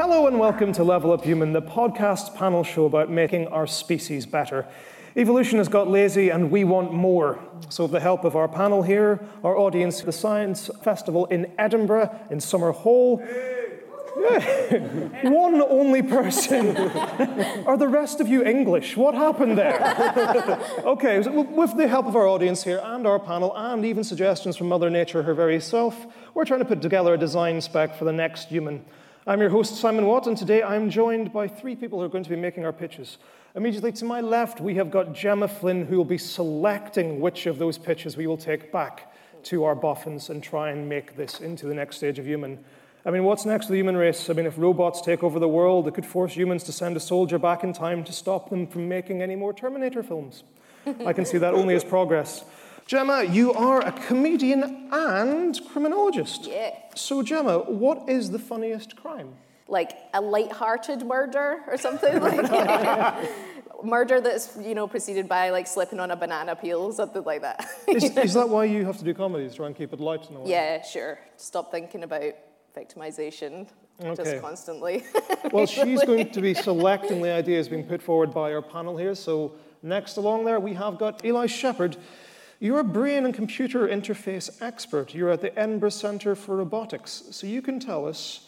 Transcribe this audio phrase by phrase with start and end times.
[0.00, 4.24] Hello and welcome to Level Up Human, the podcast panel show about making our species
[4.24, 4.66] better.
[5.14, 7.38] Evolution has got lazy and we want more.
[7.68, 12.18] So, with the help of our panel here, our audience, the Science Festival in Edinburgh,
[12.30, 13.18] in Summerhall.
[15.22, 16.74] One only person.
[17.66, 18.96] Are the rest of you English?
[18.96, 20.58] What happened there?
[20.86, 24.70] okay, with the help of our audience here and our panel, and even suggestions from
[24.70, 28.14] Mother Nature her very self, we're trying to put together a design spec for the
[28.14, 28.82] next human.
[29.26, 32.24] I'm your host, Simon Watt, and today I'm joined by three people who are going
[32.24, 33.18] to be making our pitches.
[33.54, 37.58] Immediately to my left, we have got Gemma Flynn, who will be selecting which of
[37.58, 41.66] those pitches we will take back to our boffins and try and make this into
[41.66, 42.64] the next stage of human.
[43.04, 44.30] I mean, what's next for the human race?
[44.30, 47.00] I mean, if robots take over the world, it could force humans to send a
[47.00, 50.44] soldier back in time to stop them from making any more Terminator films.
[51.04, 52.42] I can see that only as progress.
[52.90, 56.44] Gemma, you are a comedian and criminologist.
[56.44, 56.74] Yeah.
[56.96, 59.34] So, Gemma, what is the funniest crime?
[59.68, 63.30] Like a light-hearted murder or something like
[63.84, 67.42] murder that's you know preceded by like slipping on a banana peel, or something like
[67.42, 67.64] that.
[67.86, 70.28] Is, is that why you have to do comedy, to try and keep it light
[70.28, 70.50] in a way?
[70.50, 71.20] yeah, sure.
[71.36, 72.34] Stop thinking about
[72.76, 73.68] victimization
[74.02, 74.14] Okay.
[74.16, 75.04] just constantly.
[75.52, 79.14] Well, she's going to be selecting the ideas being put forward by our panel here.
[79.14, 79.52] So,
[79.82, 81.96] next along there, we have got Eli Shepherd.
[82.62, 85.14] You're a brain and computer interface expert.
[85.14, 87.22] You're at the Edinburgh Centre for Robotics.
[87.30, 88.46] So, you can tell us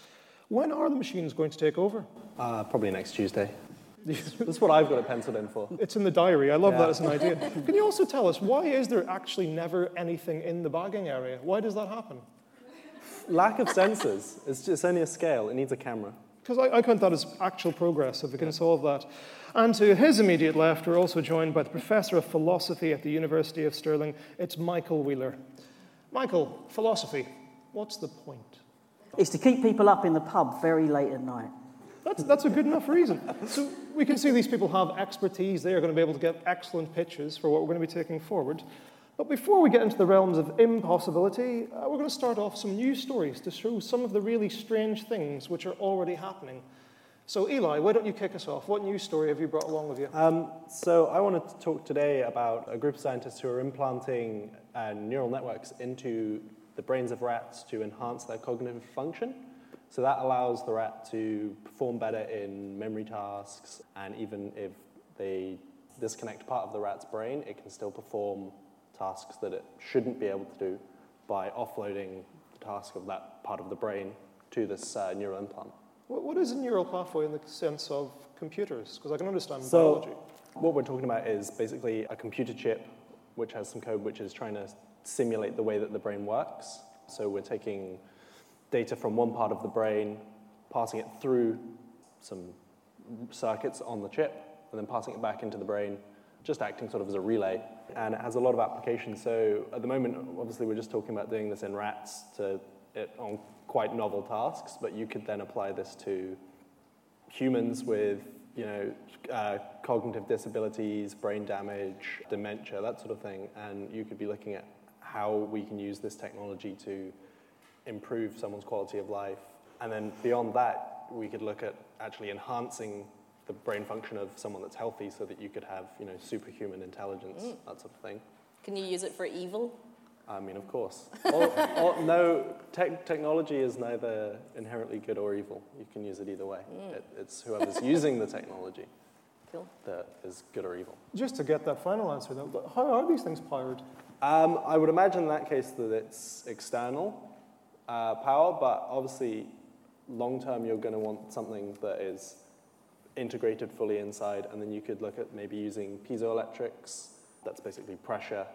[0.48, 2.04] when are the machines going to take over?
[2.38, 3.50] Uh, probably next Tuesday.
[4.04, 5.66] That's what I've got it penciled in for.
[5.80, 6.52] It's in the diary.
[6.52, 6.80] I love Yeah.
[6.80, 7.36] that as an idea.
[7.64, 11.38] Can you also tell us why is there actually never anything in the bagging area?
[11.42, 12.18] Why does that happen?
[13.28, 14.40] Lack of sensors.
[14.46, 15.48] It's just only a scale.
[15.48, 16.12] It needs a camera.
[16.42, 19.04] Because I, I count that as actual progress if we can solve that.
[19.54, 23.10] And to his immediate left, we're also joined by the Professor of Philosophy at the
[23.10, 24.14] University of Stirling.
[24.38, 25.36] It's Michael Wheeler.
[26.10, 27.28] Michael, philosophy,
[27.72, 28.40] what's the point?
[29.16, 31.50] It's to keep people up in the pub very late at night.
[32.04, 33.20] That's, that's a good enough reason.
[33.46, 35.62] So we can see these people have expertise.
[35.62, 37.86] They are going to be able to get excellent pitches for what we're going to
[37.86, 38.62] be taking forward.
[39.16, 42.56] But before we get into the realms of impossibility, uh, we're going to start off
[42.56, 46.62] some news stories to show some of the really strange things which are already happening.
[47.26, 48.68] So, Eli, why don't you kick us off?
[48.68, 50.08] What news story have you brought along with you?
[50.12, 54.50] Um, so I wanted to talk today about a group of scientists who are implanting
[54.74, 56.42] uh, neural networks into
[56.74, 59.34] the brains of rats to enhance their cognitive function.
[59.90, 64.72] So that allows the rat to perform better in memory tasks, and even if
[65.16, 65.58] they
[66.00, 68.50] disconnect part of the rat's brain, it can still perform
[69.02, 70.78] tasks that it shouldn't be able to do
[71.26, 74.12] by offloading the task of that part of the brain
[74.52, 75.70] to this uh, neural implant.
[76.06, 78.98] What, what is a neural pathway in the sense of computers?
[78.98, 80.12] Because I can understand So, biology.
[80.54, 82.86] what we're talking about is basically a computer chip
[83.34, 84.68] which has some code which is trying to
[85.04, 86.78] simulate the way that the brain works.
[87.08, 87.98] So, we're taking
[88.70, 90.18] data from one part of the brain,
[90.72, 91.58] passing it through
[92.20, 92.50] some
[93.30, 94.32] circuits on the chip,
[94.70, 95.98] and then passing it back into the brain,
[96.42, 97.62] just acting sort of as a relay.
[97.96, 99.22] And it has a lot of applications.
[99.22, 102.60] So, at the moment, obviously, we're just talking about doing this in rats to
[102.94, 106.36] it on quite novel tasks, but you could then apply this to
[107.28, 108.20] humans with
[108.54, 108.92] you know
[109.32, 114.54] uh, cognitive disabilities, brain damage, dementia, that sort of thing, and you could be looking
[114.54, 114.64] at
[115.00, 117.12] how we can use this technology to
[117.86, 119.38] improve someone's quality of life.
[119.80, 123.04] And then beyond that, we could look at actually enhancing
[123.46, 126.82] the brain function of someone that's healthy so that you could have, you know, superhuman
[126.82, 127.56] intelligence, Mm.
[127.66, 128.20] that sort of thing.
[128.62, 129.72] Can you use it for evil?
[130.28, 131.08] I mean, of course.
[131.32, 131.48] Or,
[131.80, 135.62] or, no, tech technology is neither inherently good or evil.
[135.78, 136.60] You can use it either way.
[136.72, 136.92] Mm.
[136.92, 138.86] It, it's whoever's using the technology
[139.52, 139.66] Cool.
[139.84, 140.96] that is good or evil.
[141.14, 143.82] Just to get that final answer, though, how are these things powered?
[144.22, 147.28] Um, I would imagine in that case that it's external
[147.88, 149.48] uh, power, but obviously,
[150.08, 152.36] long term, you're going to want something that is
[153.16, 157.08] integrated fully inside, and then you could look at maybe using piezoelectrics.
[157.44, 158.46] That's basically pressure,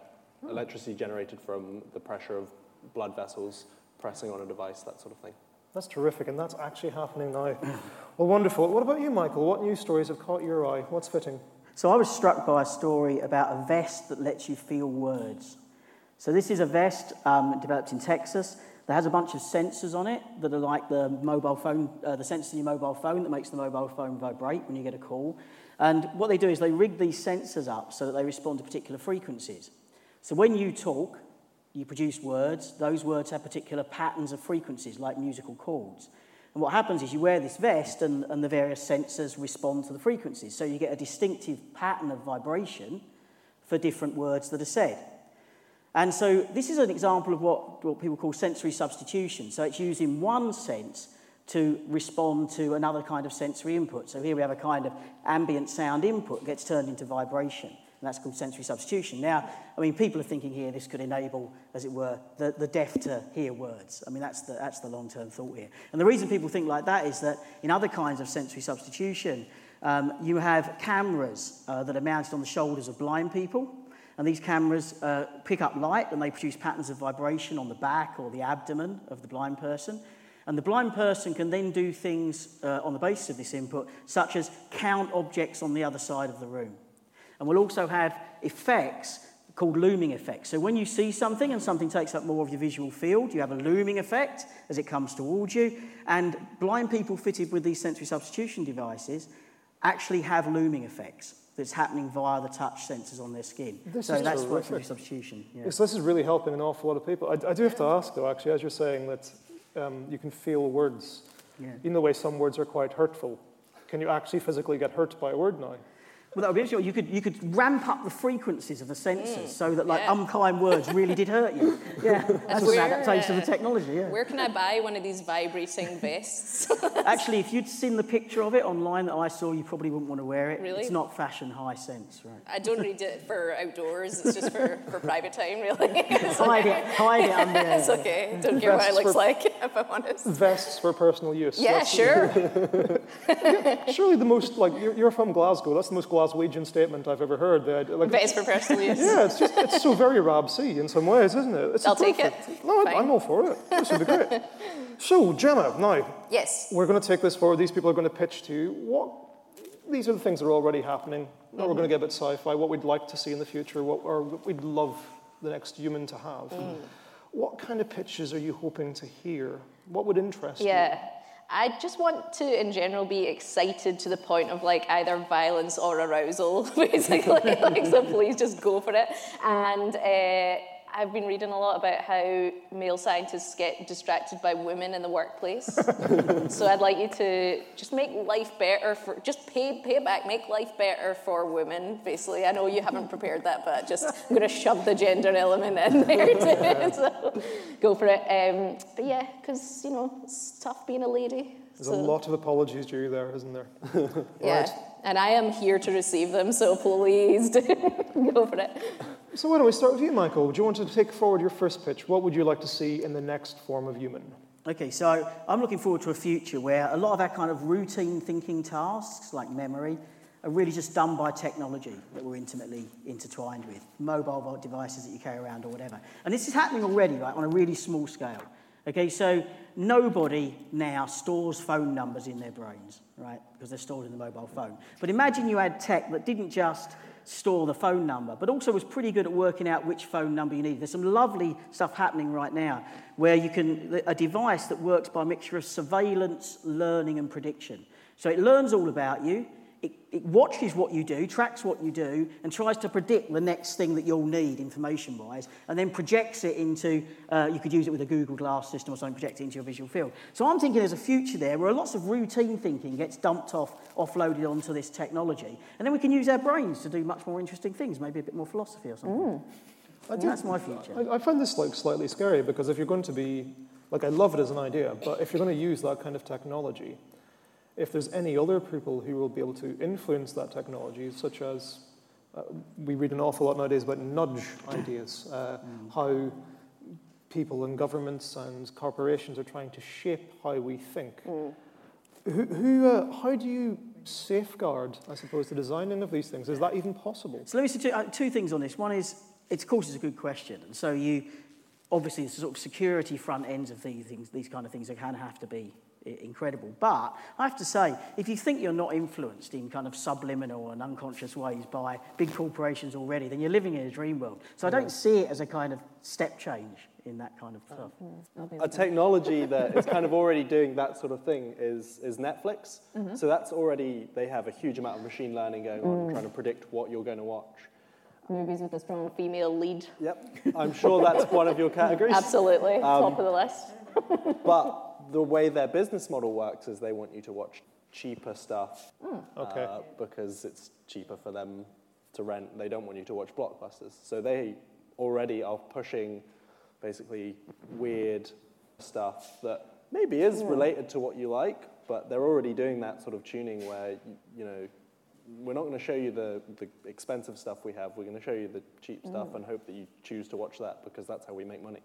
[0.44, 2.50] electricity generated from the pressure of
[2.94, 3.66] blood vessels
[4.00, 5.34] pressing on a device, that sort of thing.
[5.74, 7.58] That's terrific, and that's actually happening now.
[8.18, 8.68] well, wonderful.
[8.68, 9.46] What about you, Michael?
[9.46, 10.82] What news stories have caught your eye?
[10.82, 11.40] What's fitting?
[11.76, 15.58] So I was struck by a story about a vest that lets you feel words.
[16.18, 18.58] So this is a vest um, developed in Texas
[18.88, 22.16] that has a bunch of sensors on it that are like the mobile phone, uh,
[22.16, 24.94] the sensors in your mobile phone that makes the mobile phone vibrate when you get
[24.94, 25.38] a call.
[25.78, 28.64] And what they do is they rig these sensors up so that they respond to
[28.64, 29.70] particular frequencies.
[30.22, 31.20] So when you talk,
[31.74, 32.74] you produce words.
[32.80, 36.10] Those words have particular patterns of frequencies, like musical chords.
[36.54, 39.94] And what happens is you wear this vest and, and the various sensors respond to
[39.94, 40.56] the frequencies.
[40.56, 43.02] So you get a distinctive pattern of vibration
[43.68, 44.98] for different words that are said.
[45.98, 49.50] And so this is an example of what, what people call sensory substitution.
[49.50, 51.08] So it's using one sense
[51.48, 54.08] to respond to another kind of sensory input.
[54.08, 54.94] So here we have a kind of
[55.26, 57.70] ambient sound input gets turned into vibration.
[57.70, 59.22] And that's called sensory substitution.
[59.22, 62.68] Now, I mean, people are thinking here this could enable, as it were, the, the
[62.68, 64.04] deaf to hear words.
[64.06, 65.70] I mean, that's the, that's the long term thought here.
[65.94, 69.48] And the reason people think like that is that in other kinds of sensory substitution,
[69.82, 73.74] um, you have cameras uh, that are mounted on the shoulders of blind people.
[74.18, 77.76] And these cameras uh, pick up light and they produce patterns of vibration on the
[77.76, 80.02] back or the abdomen of the blind person.
[80.48, 83.90] And the blind person can then do things uh, on the basis of this input,
[84.06, 86.74] such as count objects on the other side of the room.
[87.40, 89.20] And we'll also have effects
[89.56, 90.50] called looming effects.
[90.50, 93.42] So when you see something and something takes up more of your visual field, you
[93.42, 95.82] have a looming effect as it comes towards you.
[96.08, 99.28] And blind people fitted with these sensory substitution devices
[99.84, 103.80] actually have looming effects that's happening via the touch sensors on their skin.
[103.88, 104.64] This so that's terrific.
[104.66, 105.46] sensory substitution.
[105.56, 105.64] Yeah.
[105.66, 107.30] Yes, this is really helping an awful lot of people.
[107.30, 109.32] I, I do have to ask, though, actually, as you're saying that
[109.76, 111.24] um, you can feel words,
[111.60, 111.70] Yeah.
[111.84, 113.40] in the way some words are quite hurtful.
[113.88, 115.76] Can you actually physically get hurt by a word now?
[116.38, 116.86] Well, that would be interesting.
[116.86, 120.02] You could, you could ramp up the frequencies of the sensors Mm, so that, like,
[120.02, 120.12] yeah.
[120.14, 121.80] unkind words really did hurt you.
[122.04, 124.10] Yeah, that's an Where, adaptation uh, of the technology, yeah.
[124.10, 126.72] Where can I buy one of these vibrating vests?
[127.08, 130.08] Actually, if you'd seen the picture of it online that I saw, you probably wouldn't
[130.08, 130.62] want to wear it.
[130.62, 130.82] Really?
[130.82, 132.40] It's not fashion high sense, right?
[132.48, 134.24] I don't read it for outdoors.
[134.24, 135.90] It's just for, for private time, really.
[135.92, 136.82] It's hide okay.
[136.82, 137.80] it, hide it under there.
[137.80, 138.40] It's okay.
[138.44, 140.24] Don't care what it looks for- like, if I'm honest.
[140.28, 141.60] Vests for personal use.
[141.60, 142.30] Yeah, That's- sure.
[143.92, 145.74] Surely the most, like, you're, you're from Glasgow.
[145.74, 147.66] That's the most Glaswegian statement I've ever heard.
[147.66, 149.00] The like, Vest for personal use.
[149.00, 151.76] Yeah, it's just, it's so very Rab C in some ways, isn't it?
[151.76, 152.34] It's I'll take it.
[152.64, 152.96] No, Fine.
[152.96, 153.70] I'm all for it.
[153.70, 154.42] This would be great.
[155.00, 156.70] So, Gemma, now, Yes.
[156.72, 157.58] we're going to take this forward.
[157.58, 158.72] These people are going to pitch to you.
[158.72, 159.12] What,
[159.92, 161.28] these are the things that are already happening.
[161.54, 161.78] Now we're mm-hmm.
[161.78, 164.02] going to get a bit sci-fi, what we'd like to see in the future, what
[164.04, 165.00] or what we'd love
[165.44, 166.50] the next human to have.
[166.50, 166.78] Mm.
[167.32, 169.60] What kind of pitches are you hoping to hear?
[169.86, 170.68] What would interest you?
[170.68, 171.00] Yeah.
[171.50, 175.78] I just want to, in general, be excited to the point of like either violence
[175.78, 177.56] or arousal, basically.
[177.62, 179.08] like, so please just go for it.
[179.44, 180.62] And uh,
[181.00, 185.10] I've been reading a lot about how male scientists get distracted by women in the
[185.10, 185.66] workplace.
[186.50, 190.50] so I'd like you to just make life better for, just pay, pay back, make
[190.50, 192.46] life better for women, basically.
[192.46, 195.78] I know you haven't prepared that, but just, I'm going to shove the gender element
[195.78, 196.96] in there too.
[196.96, 197.44] so
[197.80, 198.22] go for it.
[198.22, 201.58] Um, but yeah, because, you know, it's tough being a lady.
[201.76, 203.68] There's a lot of apologies due there, isn't there?
[204.42, 204.68] Yeah,
[205.04, 207.62] and I am here to receive them, so please do
[208.34, 208.82] go for it.
[209.38, 210.48] So why don't we start with you, Michael?
[210.48, 212.10] Would you want to take forward your first pitch?
[212.10, 214.24] What would you like to see in the next form of human?
[214.66, 217.62] Okay, so I'm looking forward to a future where a lot of our kind of
[217.62, 220.00] routine thinking tasks, like memory,
[220.44, 225.20] are really just done by technology that we're intimately intertwined with, mobile devices that you
[225.20, 226.02] carry around or whatever.
[226.26, 228.42] And this is happening already, right, on a really small scale.
[228.88, 234.12] Okay, so nobody now stores phone numbers in their brains, right, because they're stored in
[234.12, 234.80] the mobile phone.
[235.00, 236.96] But imagine you had tech that didn't just
[237.28, 240.56] store the phone number, but also was pretty good at working out which phone number
[240.56, 240.80] you need.
[240.80, 242.86] There's some lovely stuff happening right now
[243.18, 247.86] where you can, a device that works by a mixture of surveillance, learning, and prediction.
[248.16, 249.46] So it learns all about you,
[249.82, 253.42] it, it watches what you do, tracks what you do, and tries to predict the
[253.42, 257.72] next thing that you'll need information wise, and then projects it into, uh, you could
[257.72, 260.12] use it with a Google Glass system or something, project it into your visual field.
[260.34, 263.76] So I'm thinking there's a future there where lots of routine thinking gets dumped off,
[263.96, 267.40] offloaded onto this technology, and then we can use our brains to do much more
[267.40, 269.42] interesting things, maybe a bit more philosophy or something.
[270.10, 270.94] I And that's my future.
[270.98, 273.54] I, I find this like slightly scary because if you're going to be
[273.92, 276.16] like I love it as an idea, but if you're going to use that kind
[276.16, 276.98] of technology,
[277.78, 281.80] if there's any other people who will be able to influence that technology, such as
[282.36, 282.42] uh,
[282.78, 285.58] we read an awful lot nowadays about nudge ideas, uh,
[285.94, 286.32] how
[287.30, 291.22] people and governments and corporations are trying to shape how we think.
[291.24, 291.54] Who,
[292.26, 296.50] who, uh, how do you safeguard, I suppose, the designing of these things?
[296.50, 297.42] Is that even possible?
[297.46, 298.78] So let me say two, uh, two things on this.
[298.78, 299.16] One is,
[299.50, 300.62] it's, of course, it's a good question.
[300.66, 301.24] And so you,
[301.92, 304.96] obviously, the sort of security front ends of these things, these kind of things, are
[304.96, 306.76] kind of have to be i- incredible.
[306.80, 310.72] But I have to say, if you think you're not influenced in kind of subliminal
[310.72, 314.42] and unconscious ways by big corporations already, then you're living in a dream world.
[314.56, 317.62] So I don't see it as a kind of step change in that kind of
[317.64, 317.92] stuff.
[318.62, 322.80] A technology that is kind of already doing that sort of thing is, is Netflix.
[323.16, 326.30] So that's already, they have a huge amount of machine learning going on, trying to
[326.30, 327.56] predict what you're going to watch.
[328.30, 329.86] Movies with a strong female lead.
[330.02, 332.14] Yep, I'm sure that's one of your categories.
[332.14, 332.76] Absolutely.
[332.76, 333.68] Um, Top of the list.
[334.46, 338.94] But the way their business model works is they want you to watch cheaper stuff
[339.02, 339.18] hmm.
[339.36, 339.64] uh, Okay.
[339.64, 341.66] uh, because it's cheaper for them
[342.14, 342.58] to rent.
[342.58, 343.94] They don't want you to watch blockbusters.
[344.04, 344.56] So they
[345.00, 346.22] already are pushing
[346.82, 347.36] basically
[347.72, 348.30] weird
[348.80, 350.48] stuff that maybe is hmm.
[350.48, 354.18] related to what you like, but they're already doing that sort of tuning where, you,
[354.36, 354.68] you know,
[355.40, 357.92] we're not going to show you the, the expensive stuff we have.
[357.98, 359.10] We're going to show you the cheap hmm.
[359.10, 361.82] stuff and hope that you choose to watch that because that's how we make money.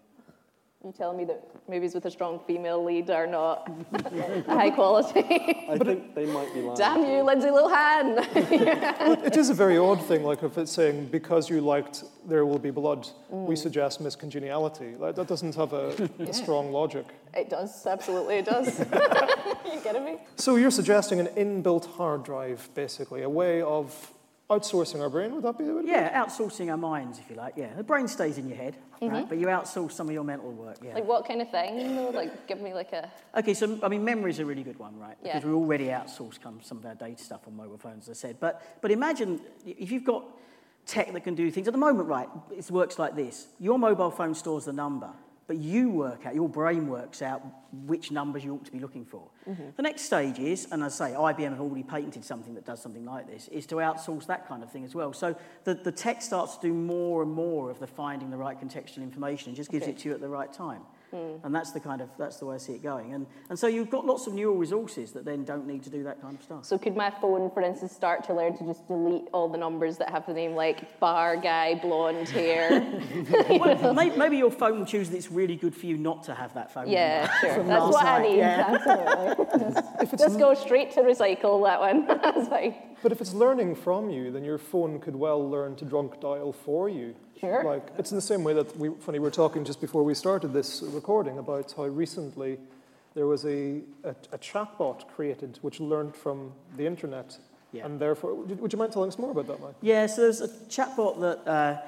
[0.85, 3.71] You telling me that movies with a strong female lead are not
[4.47, 5.21] high quality?
[5.69, 6.77] I think they might be lying.
[6.77, 9.23] Damn you, Lindsay Lohan!
[9.25, 12.59] It is a very odd thing, like if it's saying because you liked There Will
[12.59, 13.57] Be Blood, we mm.
[13.57, 14.95] suggest Miss Congeniality.
[14.97, 17.05] Like, that doesn't have a, a strong logic.
[17.33, 18.79] it does, absolutely it does.
[19.65, 20.17] you kidding me?
[20.35, 24.12] So you're suggesting an inbuilt hard drive, basically, a way of
[24.49, 25.33] outsourcing our brain.
[25.33, 25.81] Would that be the way?
[25.81, 26.01] to put it?
[26.01, 27.53] Yeah, outsourcing our minds, if you like.
[27.55, 29.13] Yeah, the brain stays in your head, mm-hmm.
[29.13, 29.29] right?
[29.29, 30.77] but you outsource some of your mental work.
[30.83, 30.93] Yeah.
[30.95, 32.09] Like what kind of thing though?
[32.09, 34.97] Like give me like a Okay, so I mean, memory is a really good one,
[34.99, 35.17] right?
[35.23, 35.33] Yeah.
[35.33, 38.17] Because we already outsource kind of some of our data stuff on mobile phones, as
[38.17, 38.39] I said.
[38.39, 40.25] But but imagine if you've got
[40.85, 41.67] tech that can do things.
[41.67, 45.09] At the moment, right, it works like this: your mobile phone stores the number,
[45.47, 47.41] but you work out, your brain works out
[47.85, 49.23] which numbers you ought to be looking for.
[49.49, 49.69] Mm-hmm.
[49.75, 53.03] The next stage is, and I say, IBM have already patented something that does something
[53.03, 55.11] like this, is to outsource that kind of thing as well.
[55.11, 58.59] So the, the tech starts to do more and more of the finding the right
[58.59, 59.91] contextual information and just gives Okay.
[59.91, 60.81] it to you at the right time.
[61.13, 61.45] Hmm.
[61.45, 63.13] And that's the kind of that's the way I see it going.
[63.13, 66.03] And and so you've got lots of neural resources that then don't need to do
[66.05, 66.65] that kind of stuff.
[66.65, 69.97] So could my phone, for instance, start to learn to just delete all the numbers
[69.97, 72.81] that have the name like bar guy, blonde hair?
[73.49, 76.73] well, maybe, maybe your phone chooses it's really good for you not to have that
[76.73, 76.89] phone.
[76.89, 77.57] yeah, sure.
[77.57, 78.37] That's last what I need.
[78.37, 78.79] Yeah.
[78.79, 80.17] Absolutely.
[80.17, 82.07] just go straight to recycle that one.
[82.07, 82.73] That's fine.
[83.03, 86.53] But if it's learning from you, then your phone could well learn to drunk dial
[86.53, 87.13] for you.
[87.43, 87.63] Sure.
[87.63, 90.13] Like it's in the same way that we, funny, we were talking just before we
[90.13, 92.57] started this recording about how recently
[93.15, 97.37] there was a, a, a chatbot created which learned from the internet,
[97.73, 97.85] Yeah.
[97.85, 99.75] and therefore, would would you mind telling us more about that, Mike?
[99.81, 101.81] Yeah, so there's a chatbot that uh,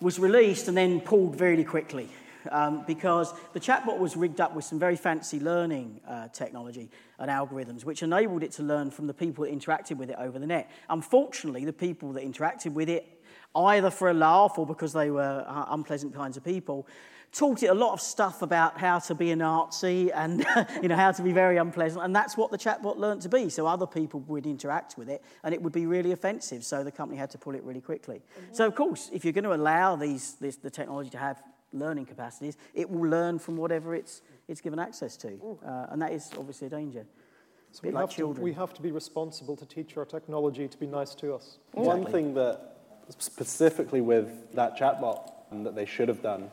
[0.00, 2.08] was released and then pulled very quickly
[2.50, 7.30] um, because the chatbot was rigged up with some very fancy learning uh, technology and
[7.30, 10.46] algorithms which enabled it to learn from the people that interacted with it over the
[10.46, 10.70] net.
[10.90, 13.15] Unfortunately, the people that interacted with it,
[13.56, 16.86] either for a laugh or because they were uh, unpleasant kinds of people,
[17.32, 20.44] taught it a lot of stuff about how to be a Nazi and
[20.82, 23.48] you know how to be very unpleasant, and that's what the chatbot learned to be.
[23.48, 26.64] So other people would interact with it, and it would be really offensive.
[26.64, 28.22] So the company had to pull it really quickly.
[28.52, 32.06] So of course, if you're going to allow these this, the technology to have learning
[32.06, 36.30] capacities, it will learn from whatever it's it's given access to, uh, and that is
[36.38, 37.06] obviously a danger.
[37.72, 40.66] So Bit we, like have to, we have to be responsible to teach our technology
[40.66, 41.58] to be nice to us.
[41.72, 42.75] One thing that
[43.18, 46.50] specifically with that chatbot that they should have done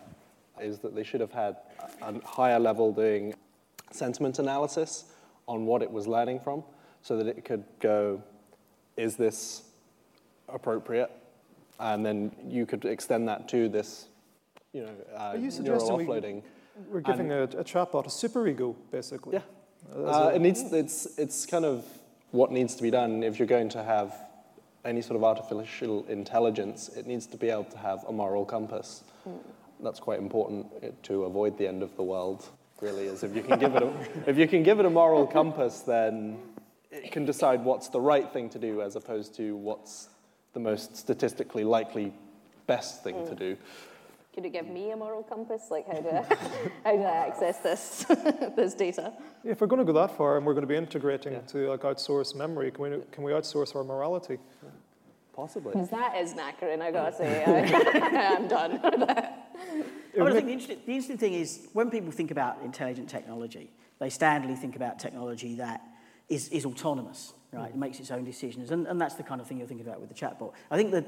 [0.61, 1.57] is that they should have had
[2.01, 3.33] a higher level doing
[3.91, 5.05] sentiment analysis
[5.47, 6.63] on what it was learning from
[7.01, 8.21] so that it could go,
[8.97, 9.63] is this
[10.47, 11.11] appropriate?
[11.79, 14.07] And then you could extend that to this,
[14.71, 16.43] you know, uh, Are you neural suggesting we- offloading.
[16.89, 19.33] We're giving a, a chatbot a superego, basically.
[19.33, 19.41] Yeah.
[19.95, 21.85] Uh, it needs, it's, it's kind of
[22.31, 24.15] what needs to be done if you're going to have
[24.85, 26.89] any sort of artificial intelligence.
[26.89, 29.03] It needs to be able to have a moral compass.
[29.81, 32.47] That's quite important uh, to avoid the end of the world.
[32.81, 33.23] Really is.
[33.23, 33.93] If you can give it a,
[34.27, 36.37] if you can give it a moral compass, then
[36.91, 40.09] it can decide what's the right thing to do as opposed to what's
[40.53, 42.13] the most statistically likely
[42.67, 43.57] best thing to do.
[44.33, 45.69] Could you give me a moral compass?
[45.69, 46.23] Like, how do I,
[46.83, 48.05] how do I access this,
[48.55, 49.13] this data?
[49.43, 51.81] If we're going to go that far and we're going to be integrating to like
[51.81, 54.39] outsource memory, can we, can we outsource our morality?
[55.35, 55.73] Possibly.
[55.73, 57.43] Because that is knackering, I gotta say.
[57.43, 59.49] I, I'm done with that.
[60.15, 63.09] I, mean, I think the interesting, the interesting thing is when people think about intelligent
[63.09, 65.81] technology, they standardly think about technology that
[66.29, 67.69] is, is autonomous, right?
[67.69, 67.73] Hmm.
[67.73, 68.69] It makes its own decisions.
[68.69, 70.53] And, and that's the kind of thing you're thinking about with the chatbot.
[70.69, 71.05] I think that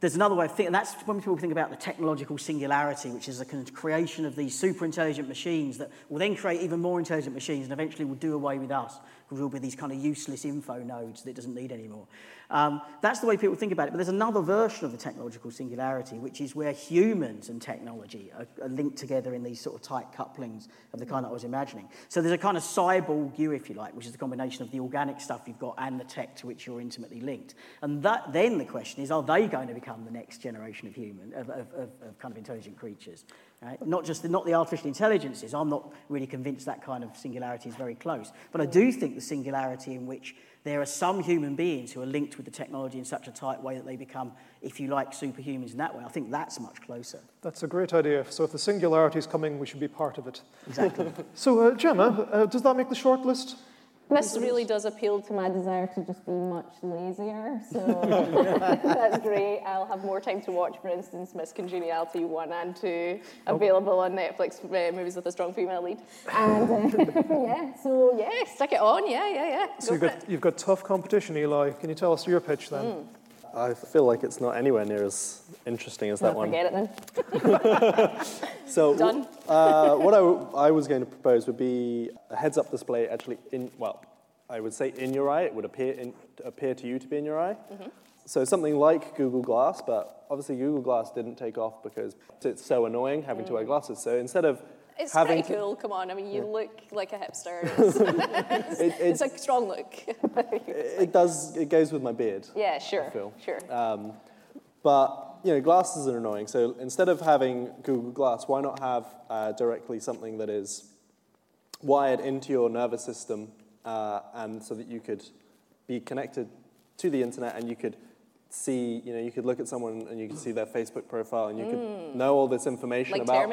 [0.00, 3.38] there's another way of thinking, that's when people think about the technological singularity, which is
[3.38, 7.64] the creation of these super intelligent machines that will then create even more intelligent machines
[7.64, 8.98] and eventually will do away with us
[9.30, 12.06] we'll be these kind of useless info nodes that it doesn't need anymore.
[12.48, 13.90] Um, that's the way people think about it.
[13.90, 18.46] But there's another version of the technological singularity, which is where humans and technology are,
[18.62, 21.44] are linked together in these sort of tight couplings of the kind that I was
[21.44, 21.88] imagining.
[22.08, 24.70] So there's a kind of cyborg you, if you like, which is a combination of
[24.70, 27.54] the organic stuff you've got and the tech to which you're intimately linked.
[27.82, 30.94] And that, then the question is, are they going to become the next generation of
[30.94, 33.24] human, of, of, of, of kind of intelligent creatures?
[33.62, 33.84] Right?
[33.86, 35.54] Not just the, not the artificial intelligences.
[35.54, 38.30] I'm not really convinced that kind of singularity is very close.
[38.52, 42.06] But I do think the singularity in which there are some human beings who are
[42.06, 45.12] linked with the technology in such a tight way that they become, if you like,
[45.12, 46.04] superhumans in that way.
[46.04, 47.20] I think that's much closer.
[47.40, 48.26] That's a great idea.
[48.30, 50.42] So if the singularity is coming, we should be part of it.
[50.66, 51.10] Exactly.
[51.34, 53.56] So, uh, Gemma, uh, does that make the short list?
[54.08, 57.80] This really does appeal to my desire to just be much lazier, so
[58.84, 59.62] that's great.
[59.66, 64.12] I'll have more time to watch, for instance, Miss Congeniality 1 and 2, available on
[64.12, 65.98] Netflix, uh, movies with a strong female lead.
[66.32, 66.98] And uh,
[67.30, 69.66] yeah, so yeah, stick it on, yeah, yeah, yeah.
[69.80, 71.70] So Go you've for got, you've got tough competition, Eli.
[71.70, 72.84] Can you tell us your pitch then?
[72.84, 73.06] Mm.
[73.56, 76.48] I feel like it's not anywhere near as interesting as that one.
[76.48, 76.72] forget it
[77.32, 78.26] then.
[78.66, 79.26] So, Done.
[79.48, 83.38] uh, what I, w- I was going to propose would be a heads-up display actually
[83.52, 84.04] in, well,
[84.50, 85.42] I would say in your eye.
[85.42, 86.12] It would appear, in,
[86.44, 87.56] appear to you to be in your eye.
[87.72, 87.88] Mm-hmm.
[88.26, 92.84] So something like Google Glass, but obviously Google Glass didn't take off because it's so
[92.86, 93.98] annoying having to wear glasses.
[94.00, 94.64] So instead of Mm.
[94.98, 96.10] It's having pretty to, cool, come on.
[96.10, 97.60] I mean, you look like a hipster.
[97.78, 99.94] It's, It- it's a strong look.
[100.06, 102.46] it does, it goes with my beard.
[102.56, 103.32] yeah, sure, feel.
[103.44, 103.60] sure.
[103.70, 104.12] Um,
[104.82, 106.46] but you know, glasses are annoying.
[106.46, 110.84] So instead of having Google Glass, why not have uh, directly something that is
[111.82, 113.52] wired into your nervous system,
[113.84, 115.24] uh, and so that you could
[115.86, 116.48] be connected
[116.96, 117.96] to the internet and you could
[118.48, 121.48] see, you know, you could look at someone and you could see their Facebook profile
[121.48, 123.50] and you could know all this information like about them.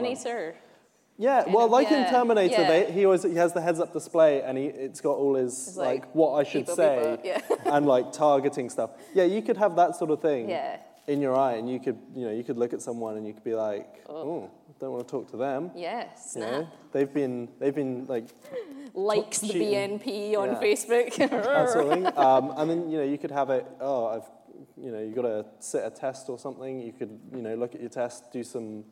[1.17, 2.67] Yeah, well, like in Terminator, yeah.
[2.67, 6.01] they, he always he has the heads-up display, and he it's got all his like,
[6.01, 7.55] like, what I should beep, say, beep, yeah.
[7.75, 8.91] and like targeting stuff.
[9.13, 10.77] Yeah, you could have that sort of thing Yeah.
[11.07, 13.33] in your eye, and you could you know you could look at someone and you
[13.33, 14.49] could be like, oh,
[14.79, 15.71] don't want to talk to them.
[15.75, 18.29] Yes, Yeah, they've been they've been like
[18.95, 19.49] Likes the.
[19.53, 20.59] BNP on Yeah.
[20.61, 21.15] Facebook.
[21.29, 22.07] that sort of thing.
[22.17, 23.65] Um, and then you know you could have it.
[23.79, 24.29] Oh, I've
[24.77, 26.79] you know you got to sit a test or something.
[26.79, 28.83] You could you know look at your test, do some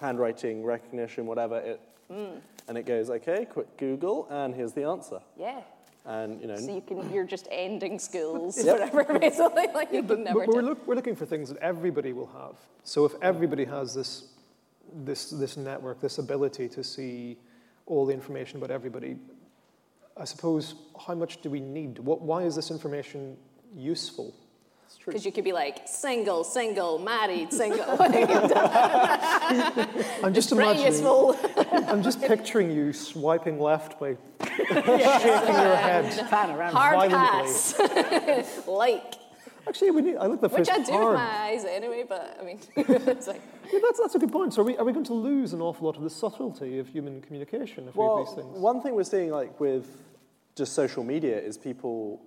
[0.00, 1.80] handwriting recognition, whatever it,
[2.10, 2.40] Mm.
[2.68, 3.44] and it goes okay.
[3.44, 5.20] Quick Google, and here's the answer.
[5.36, 5.60] yeah.
[6.06, 8.90] And you know So you can, you're just ending schools Yep.
[8.92, 9.66] forever, basically.
[9.74, 12.14] Like you But, can never but we're, do- look, we're looking for things that everybody
[12.14, 12.54] will have.
[12.82, 14.28] So if everybody has this,
[15.04, 17.36] this, this network, this ability to see
[17.84, 19.18] all the information about everybody,
[20.16, 21.98] I suppose, how much do we need?
[21.98, 23.36] What, why is this information
[23.76, 24.32] useful?
[25.04, 27.84] Because you could be like single, single, married, single.
[30.22, 30.86] I'm just Pretty imagining.
[30.92, 31.36] useful.
[31.88, 36.26] I'm just picturing you swiping left by shaking your head.
[36.28, 36.72] Panorama.
[36.78, 37.54] Hard Violently.
[38.34, 38.66] pass.
[38.66, 39.14] like.
[39.66, 40.16] Actually, we need.
[40.16, 40.60] I look the fish.
[40.60, 41.06] Which phrase I do hard.
[41.12, 44.54] with my eyes anyway, but I mean, it's like, Yeah, that's, that's a good point.
[44.54, 46.88] So are we, are we going to lose an awful lot of the subtlety of
[46.88, 48.58] human communication if we do these things?
[48.58, 49.86] one thing we're seeing, like with
[50.54, 52.22] just social media, is people,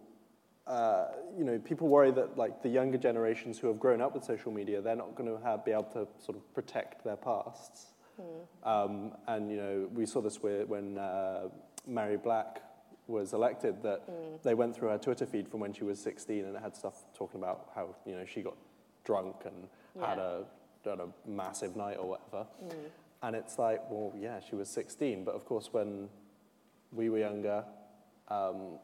[0.71, 1.07] uh,
[1.37, 4.53] you know, people worry that like the younger generations who have grown up with social
[4.53, 7.87] media, they're not going to have, be able to sort of protect their pasts.
[8.63, 11.49] Um, and you know, we saw this with, when uh,
[11.89, 12.61] Mhairi Black
[13.07, 14.03] was elected, that
[14.43, 17.03] they went through her Twitter feed from when she was 16, and it had stuff
[17.13, 18.55] talking about how you know she got
[19.03, 19.67] drunk and
[20.05, 20.45] had a
[20.85, 22.47] had a massive night or whatever.
[23.23, 26.07] And it's like, well, yeah, she was 16, but of course, when
[26.91, 27.65] we were younger,
[28.29, 28.79] um,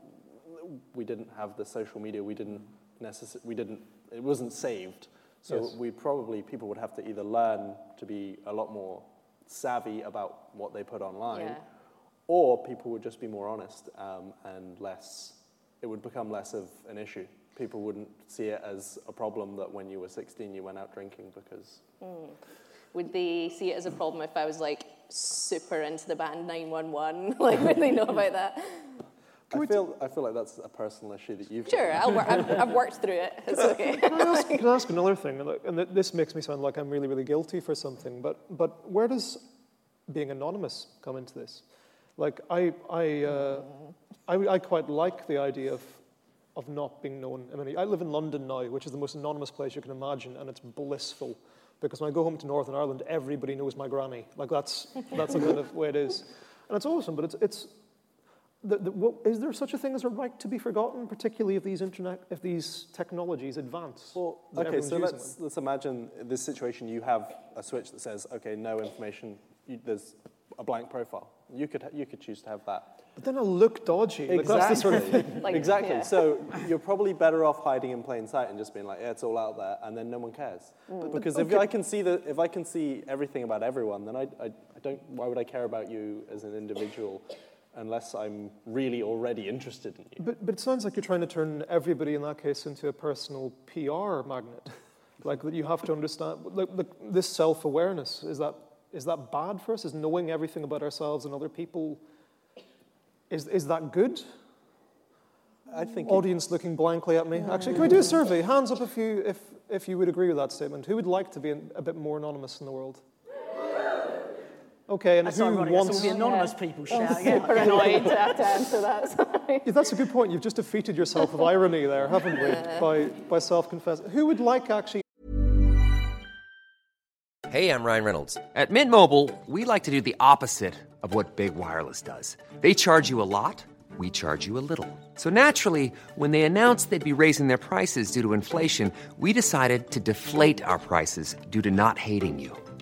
[0.95, 2.23] we didn't have the social media.
[2.23, 2.61] We didn't
[3.01, 3.81] necess- We didn't.
[4.11, 5.07] It wasn't saved.
[5.41, 5.75] So Yes.
[5.75, 9.01] we probably people would have to either learn to be a lot more
[9.45, 11.55] savvy about what they put online, Yeah.
[12.27, 15.33] or people would just be more honest um, and less.
[15.81, 17.27] It would become less of an issue.
[17.55, 20.93] People wouldn't see it as a problem that when you were 16 you went out
[20.93, 21.79] drinking because
[22.93, 26.47] would they see it as a problem if I was like super into the band
[26.47, 27.35] 911?
[27.39, 28.61] Like, would they know about that?
[29.53, 31.93] I feel, I feel like that's a personal issue that you've Sure.
[31.93, 33.33] I'll wor- I've, I've worked through it.
[33.47, 33.95] It's okay.
[33.95, 35.39] Can I ask, can I ask another thing?
[35.39, 38.91] And, and this makes me sound like I'm really, really guilty for something, but, but
[38.91, 39.37] where does
[40.11, 41.61] being anonymous come into this?
[42.17, 43.61] Like, I, I, uh,
[44.27, 45.81] I, I quite like the idea of,
[46.57, 47.47] of not being known.
[47.53, 49.91] I mean, I live in London now, which is the most anonymous place you can
[49.91, 51.37] imagine, and it's blissful.
[51.79, 54.25] Because when I go home to Northern Ireland, everybody knows my granny.
[54.35, 56.23] Like, that's, that's the kind of way it is.
[56.67, 57.67] And it's awesome, but it's, it's
[58.63, 61.55] the, the, what, is there such a thing as a right to be forgotten, particularly
[61.55, 64.11] if these internet, if these technologies advance?
[64.15, 65.43] Well, okay, so let's, them?
[65.43, 66.87] let's imagine this situation.
[66.87, 70.15] You have a switch that says, okay, no information, you, there's
[70.57, 71.29] a blank profile.
[71.53, 73.03] You could, you could choose to have that.
[73.15, 74.27] But then I'll look dodgy.
[74.27, 75.07] Like, sort of.
[75.41, 75.89] Like, exactly.
[75.89, 76.01] yeah.
[76.01, 79.23] So you're probably better off hiding in plain sight and just being like, yeah, it's
[79.23, 80.73] all out there, and then no one cares.
[80.91, 81.11] Mm.
[81.13, 84.27] because if I can see the, if I can see everything about everyone, then I,
[84.39, 85.01] I, I don't.
[85.09, 87.21] Why would I care about you as an individual,
[87.77, 90.23] unless I'm really already interested in you?
[90.23, 92.93] But, but it sounds like you're trying to turn everybody in that case into a
[92.93, 94.67] personal PR magnet.
[95.23, 98.55] like that you have to understand, like, like this self-awareness, is that,
[98.91, 99.85] is that bad for us?
[99.85, 101.99] Is knowing everything about ourselves and other people,
[103.29, 104.21] is, is that good?
[105.75, 106.09] I think.
[106.09, 107.39] Audience looking blankly at me.
[107.39, 108.41] Actually, can we do a survey?
[108.41, 109.37] Hands up if you, if,
[109.69, 110.85] if you would agree with that statement.
[110.85, 113.01] Who would like to be a bit more anonymous in the world?
[114.89, 115.65] Okay, and That's who ironic.
[115.65, 116.01] That's all wants...
[116.01, 117.25] the anonymous people oh, shouting.
[117.25, 119.09] Super annoyed to have to answer that.
[119.17, 119.61] Sorry.
[119.65, 120.31] Yeah, that's a good point.
[120.31, 122.79] You've just defeated yourself of irony there, haven't we?
[122.79, 124.09] By, by self-confessing.
[124.09, 125.01] Who would like actually
[127.49, 128.37] Hey, I'm Ryan Reynolds.
[128.55, 132.35] At Mint Mobile, we like to do the opposite of what Big Wireless does.
[132.59, 133.63] They charge you a lot,
[133.97, 134.99] we charge you a little.
[135.15, 139.91] So naturally, when they announced they'd be raising their prices due to inflation, we decided
[139.91, 142.55] to deflate our prices due to not hating you.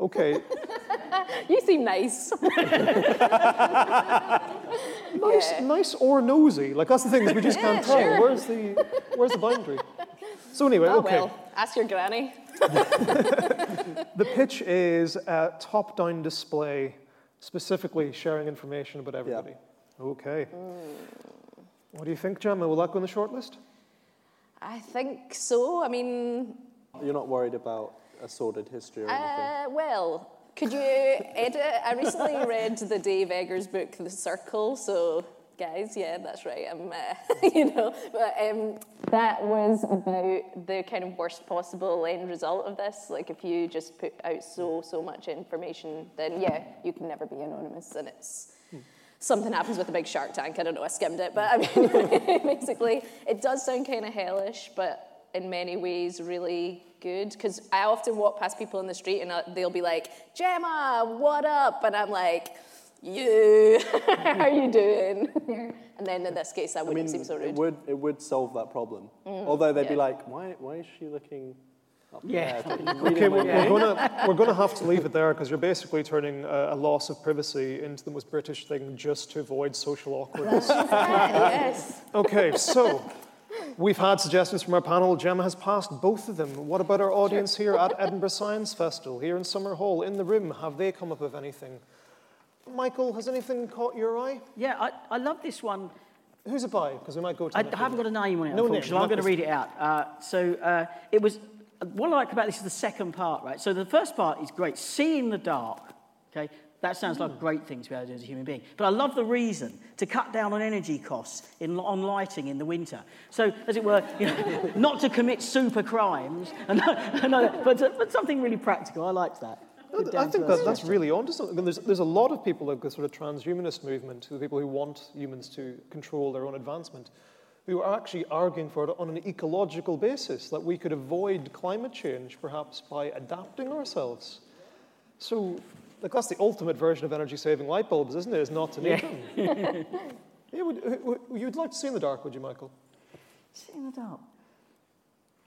[0.00, 0.40] Okay,
[1.48, 2.32] You seem nice.
[5.14, 6.74] nice, nice or nosy.
[6.74, 7.98] Like that's the thing is we just can't tell.
[7.98, 8.20] sure.
[8.20, 8.86] Where's the
[9.16, 9.78] where's the boundary?
[10.52, 11.16] So anyway, Oh, okay.
[11.20, 12.32] well, ask your granny.
[12.60, 16.96] The pitch is a top-down display,
[17.40, 19.54] specifically sharing information about everybody.
[20.00, 20.44] Okay.
[20.44, 20.70] Hmm.
[21.92, 22.66] What do you think, Gemma?
[22.68, 23.56] Will that go on the shortlist?
[24.62, 25.82] I think so.
[25.82, 26.54] I mean,
[27.02, 29.26] You're not worried about a sordid history or anything.
[29.26, 31.62] uh, well, could you edit?
[31.84, 34.76] I recently read the Dave Eggers book, The Circle.
[34.76, 35.24] So,
[35.58, 36.66] guys, yeah, that's right.
[36.70, 38.78] I'm, uh, you know, but um,
[39.10, 43.06] that was about the kind of worst possible end result of this.
[43.08, 47.26] Like, if you just put out so so much information, then yeah, you can never
[47.26, 48.52] be anonymous, and it's
[49.20, 50.58] something happens with a big shark tank.
[50.58, 54.12] I don't know, I skimmed it, but I mean, basically, it does sound kind of
[54.12, 57.30] hellish, but in many ways, really good.
[57.30, 61.16] Because I often walk past people in the street and uh, they'll be like, Gemma,
[61.18, 61.82] what up?
[61.84, 62.48] And I'm like,
[63.02, 65.28] you, how are you doing?
[65.98, 68.20] and then in this case, that I wouldn't mean, seem so it would, it would
[68.20, 69.08] solve that problem.
[69.24, 71.54] Although they'd be like, why, why is she looking
[72.12, 72.60] up Yeah.
[72.62, 72.78] there?
[73.10, 76.44] Okay, we're, we're gonna we're gonna have to leave it there because you're basically turning
[76.44, 80.68] a, a loss of privacy into the most British thing just to avoid social awkwardness.
[80.68, 82.02] yes.
[82.14, 83.00] Okay, so
[83.76, 85.16] we've had suggestions from our panel.
[85.16, 86.66] Gemma has passed both of them.
[86.66, 90.54] What about our audience here at Edinburgh Science Festival, here in Summerhall, in the room?
[90.60, 91.78] Have they come up with anything?
[92.74, 94.40] Michael, has anything caught your eye?
[94.56, 95.90] Yeah, I, I love this one.
[96.48, 96.92] Who's it by?
[96.92, 97.58] Because we might go to.
[97.58, 98.82] I haven't got a name on it, No name.
[98.82, 99.70] I'm going to read it out.
[99.78, 101.38] Uh, so uh, it was
[101.82, 103.60] what I like about this is the second part, right?
[103.60, 105.82] So the first part is great, see in the dark,
[106.30, 106.52] okay?
[106.80, 108.62] That sounds like a great thing to be able to do as a human being.
[108.78, 112.56] But I love the reason to cut down on energy costs in, on lighting in
[112.56, 113.00] the winter.
[113.28, 117.32] So, as it were, you know, not to commit super crimes, and, and,
[117.64, 119.04] but, but something really practical.
[119.04, 119.62] I liked that.
[120.16, 121.62] I think that, that's really onto something.
[121.64, 124.66] There's, there's a lot of people like the sort of transhumanist movement, the people who
[124.66, 127.10] want humans to control their own advancement,
[127.66, 131.92] who are actually arguing for it on an ecological basis, that we could avoid climate
[131.92, 134.40] change perhaps by adapting ourselves.
[135.18, 135.58] So
[136.02, 138.40] like that's the ultimate version of energy-saving light bulbs, isn't it?
[138.40, 139.04] Is not to need
[139.36, 139.72] yeah.
[139.72, 139.86] them.
[140.52, 142.70] yeah, would, you'd like to see in the dark, would you, Michael?
[143.52, 144.20] See in the dark.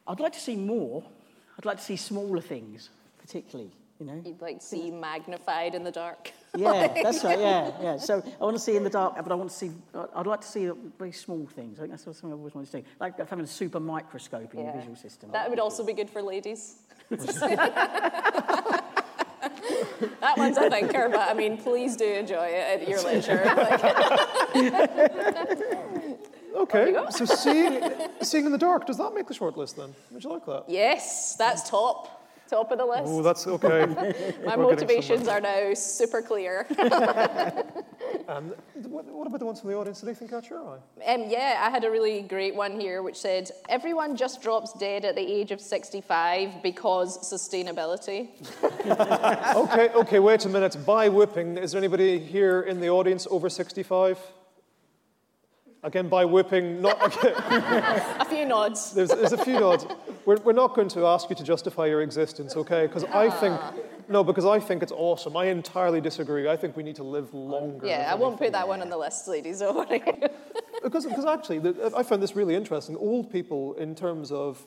[0.07, 1.03] I'd like to see more.
[1.57, 2.89] I'd like to see smaller things,
[3.19, 3.71] particularly.
[3.99, 4.21] You know.
[4.25, 6.31] You'd like to see magnified in the dark.
[6.57, 7.39] Yeah, that's right.
[7.39, 7.97] Yeah, yeah.
[7.97, 9.71] So I want to see in the dark, but I want to see.
[10.15, 11.77] I'd like to see very small things.
[11.77, 12.87] I think that's something I've always wanted to do.
[12.99, 14.65] Like having a super microscope in yeah.
[14.65, 15.31] your visual system.
[15.31, 16.75] That would also be good for ladies.
[20.21, 23.43] that one's a thinker, but I mean, please do enjoy it at your leisure.
[26.55, 29.93] okay, so seeing, seeing in the dark, does that make the shortlist then?
[30.11, 30.65] Would you like that?
[30.67, 32.22] Yes, that's top.
[32.49, 33.03] Top of the list.
[33.05, 33.85] Oh, that's okay.
[34.45, 36.67] My We're motivations are now super clear.
[38.27, 38.53] um,
[38.89, 40.01] what, what, about the ones from the audience?
[40.01, 40.77] Did anything catch your eye?
[41.07, 45.05] Um, yeah, I had a really great one here which said, Everyone just drops dead
[45.05, 48.29] at the age of 65 because sustainability.
[49.55, 50.77] okay, okay, wait a minute.
[50.85, 54.19] By whipping, is there anybody here in the audience over 65?
[55.83, 56.97] Again, by whipping, not.
[57.23, 58.93] a few nods.
[58.93, 59.85] There's, there's a few nods.
[60.25, 62.87] We're, we're not going to ask you to justify your existence, okay?
[62.87, 63.59] Because I think.
[63.61, 63.73] Ah.
[64.09, 65.35] No, because I think it's awesome.
[65.37, 66.49] I entirely disagree.
[66.49, 67.87] I think we need to live longer.
[67.87, 69.59] Yeah, I won't put that one on the list, ladies.
[69.59, 70.01] Don't worry.
[70.83, 72.97] because, because actually, the, I found this really interesting.
[72.97, 74.65] Old people, in terms of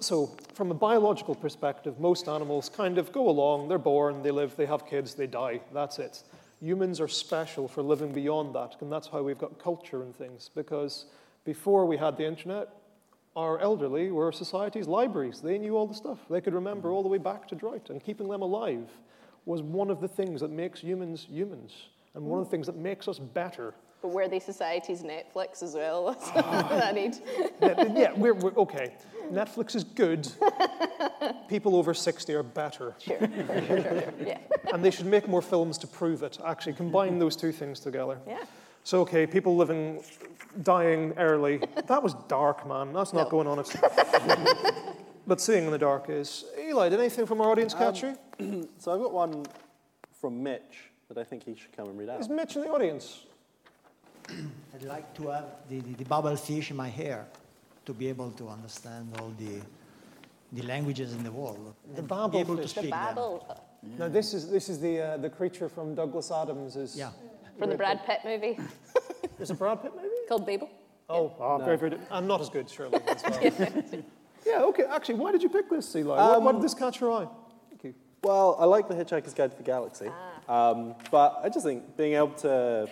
[0.00, 4.56] so, from a biological perspective, most animals kind of go along, they're born, they live,
[4.56, 5.60] they have kids, they die.
[5.72, 6.22] That's it
[6.60, 10.50] humans are special for living beyond that, and that's how we've got culture and things.
[10.54, 11.06] Because
[11.44, 12.68] before we had the internet,
[13.36, 15.40] our elderly were society's libraries.
[15.40, 16.18] They knew all the stuff.
[16.28, 18.88] They could remember all the way back to Droit, and keeping them alive
[19.44, 21.72] was one of the things that makes humans humans,
[22.14, 23.74] and one of the things that makes us better.
[24.00, 26.16] But were they society's Netflix as well?
[26.34, 27.16] I need.
[27.60, 28.94] yeah, we're, we're okay.
[29.32, 30.30] Netflix is good.
[31.48, 32.94] People over 60 are better.
[32.98, 34.12] Sure, sure, sure, sure.
[34.24, 34.38] Yeah.
[34.72, 36.38] And they should make more films to prove it.
[36.44, 38.18] Actually, combine those two things together.
[38.26, 38.44] Yeah.
[38.84, 40.02] So, okay, people living,
[40.62, 41.60] dying early.
[41.86, 42.92] That was dark, man.
[42.92, 43.30] That's not no.
[43.30, 43.62] going on.
[45.26, 46.44] but seeing in the dark is.
[46.58, 48.68] Eli, did anything from our audience catch um, you?
[48.78, 49.44] so I've got one
[50.20, 52.20] from Mitch that I think he should come and read out.
[52.20, 53.24] Is Mitch in the audience?
[54.74, 57.26] I'd like to have the, the, the Babel fish in my hair
[57.86, 59.60] to be able to understand all the,
[60.52, 61.74] the languages in the world.
[61.94, 62.64] The bubble able fish.
[62.64, 63.46] to speak the babble.
[63.82, 63.98] Yeah.
[63.98, 66.76] No, this is, this is the, uh, the creature from Douglas Adams.
[66.76, 67.10] Is yeah.
[67.58, 68.58] From the Brad Pitt movie.
[69.36, 70.08] There's a Brad Pitt movie?
[70.28, 70.70] Called Babel.
[71.08, 71.44] Oh, yeah.
[71.44, 71.64] oh no.
[71.64, 73.00] very, very, and not as good, surely.
[73.06, 73.42] As well.
[74.46, 74.84] yeah, okay.
[74.84, 76.16] Actually, why did you pick this, Eli?
[76.18, 77.28] Um, why, did this catch your eye?
[77.70, 77.94] Thank you.
[78.22, 80.08] Well, I like The Hitchhiker's Guide to the Galaxy.
[80.48, 80.70] Ah.
[80.70, 82.88] Um, but I just think being able to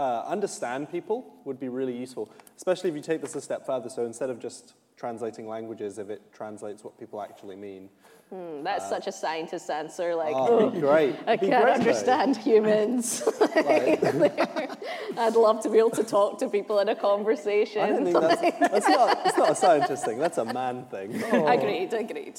[0.00, 3.90] uh, understand people would be really useful, especially if you take this a step further.
[3.90, 7.90] So instead of just translating languages, if it translates what people actually mean.
[8.30, 10.14] Hmm, that's uh, such a scientist answer.
[10.14, 11.16] Like, oh, great.
[11.26, 12.40] I can't great, understand though.
[12.42, 13.22] humans.
[15.18, 17.82] I'd love to be able to talk to people in a conversation.
[17.82, 20.18] I don't think that's, that's, not, that's not a scientist thing.
[20.18, 21.20] That's a man thing.
[21.32, 21.48] Oh.
[21.48, 22.38] Agreed, agreed.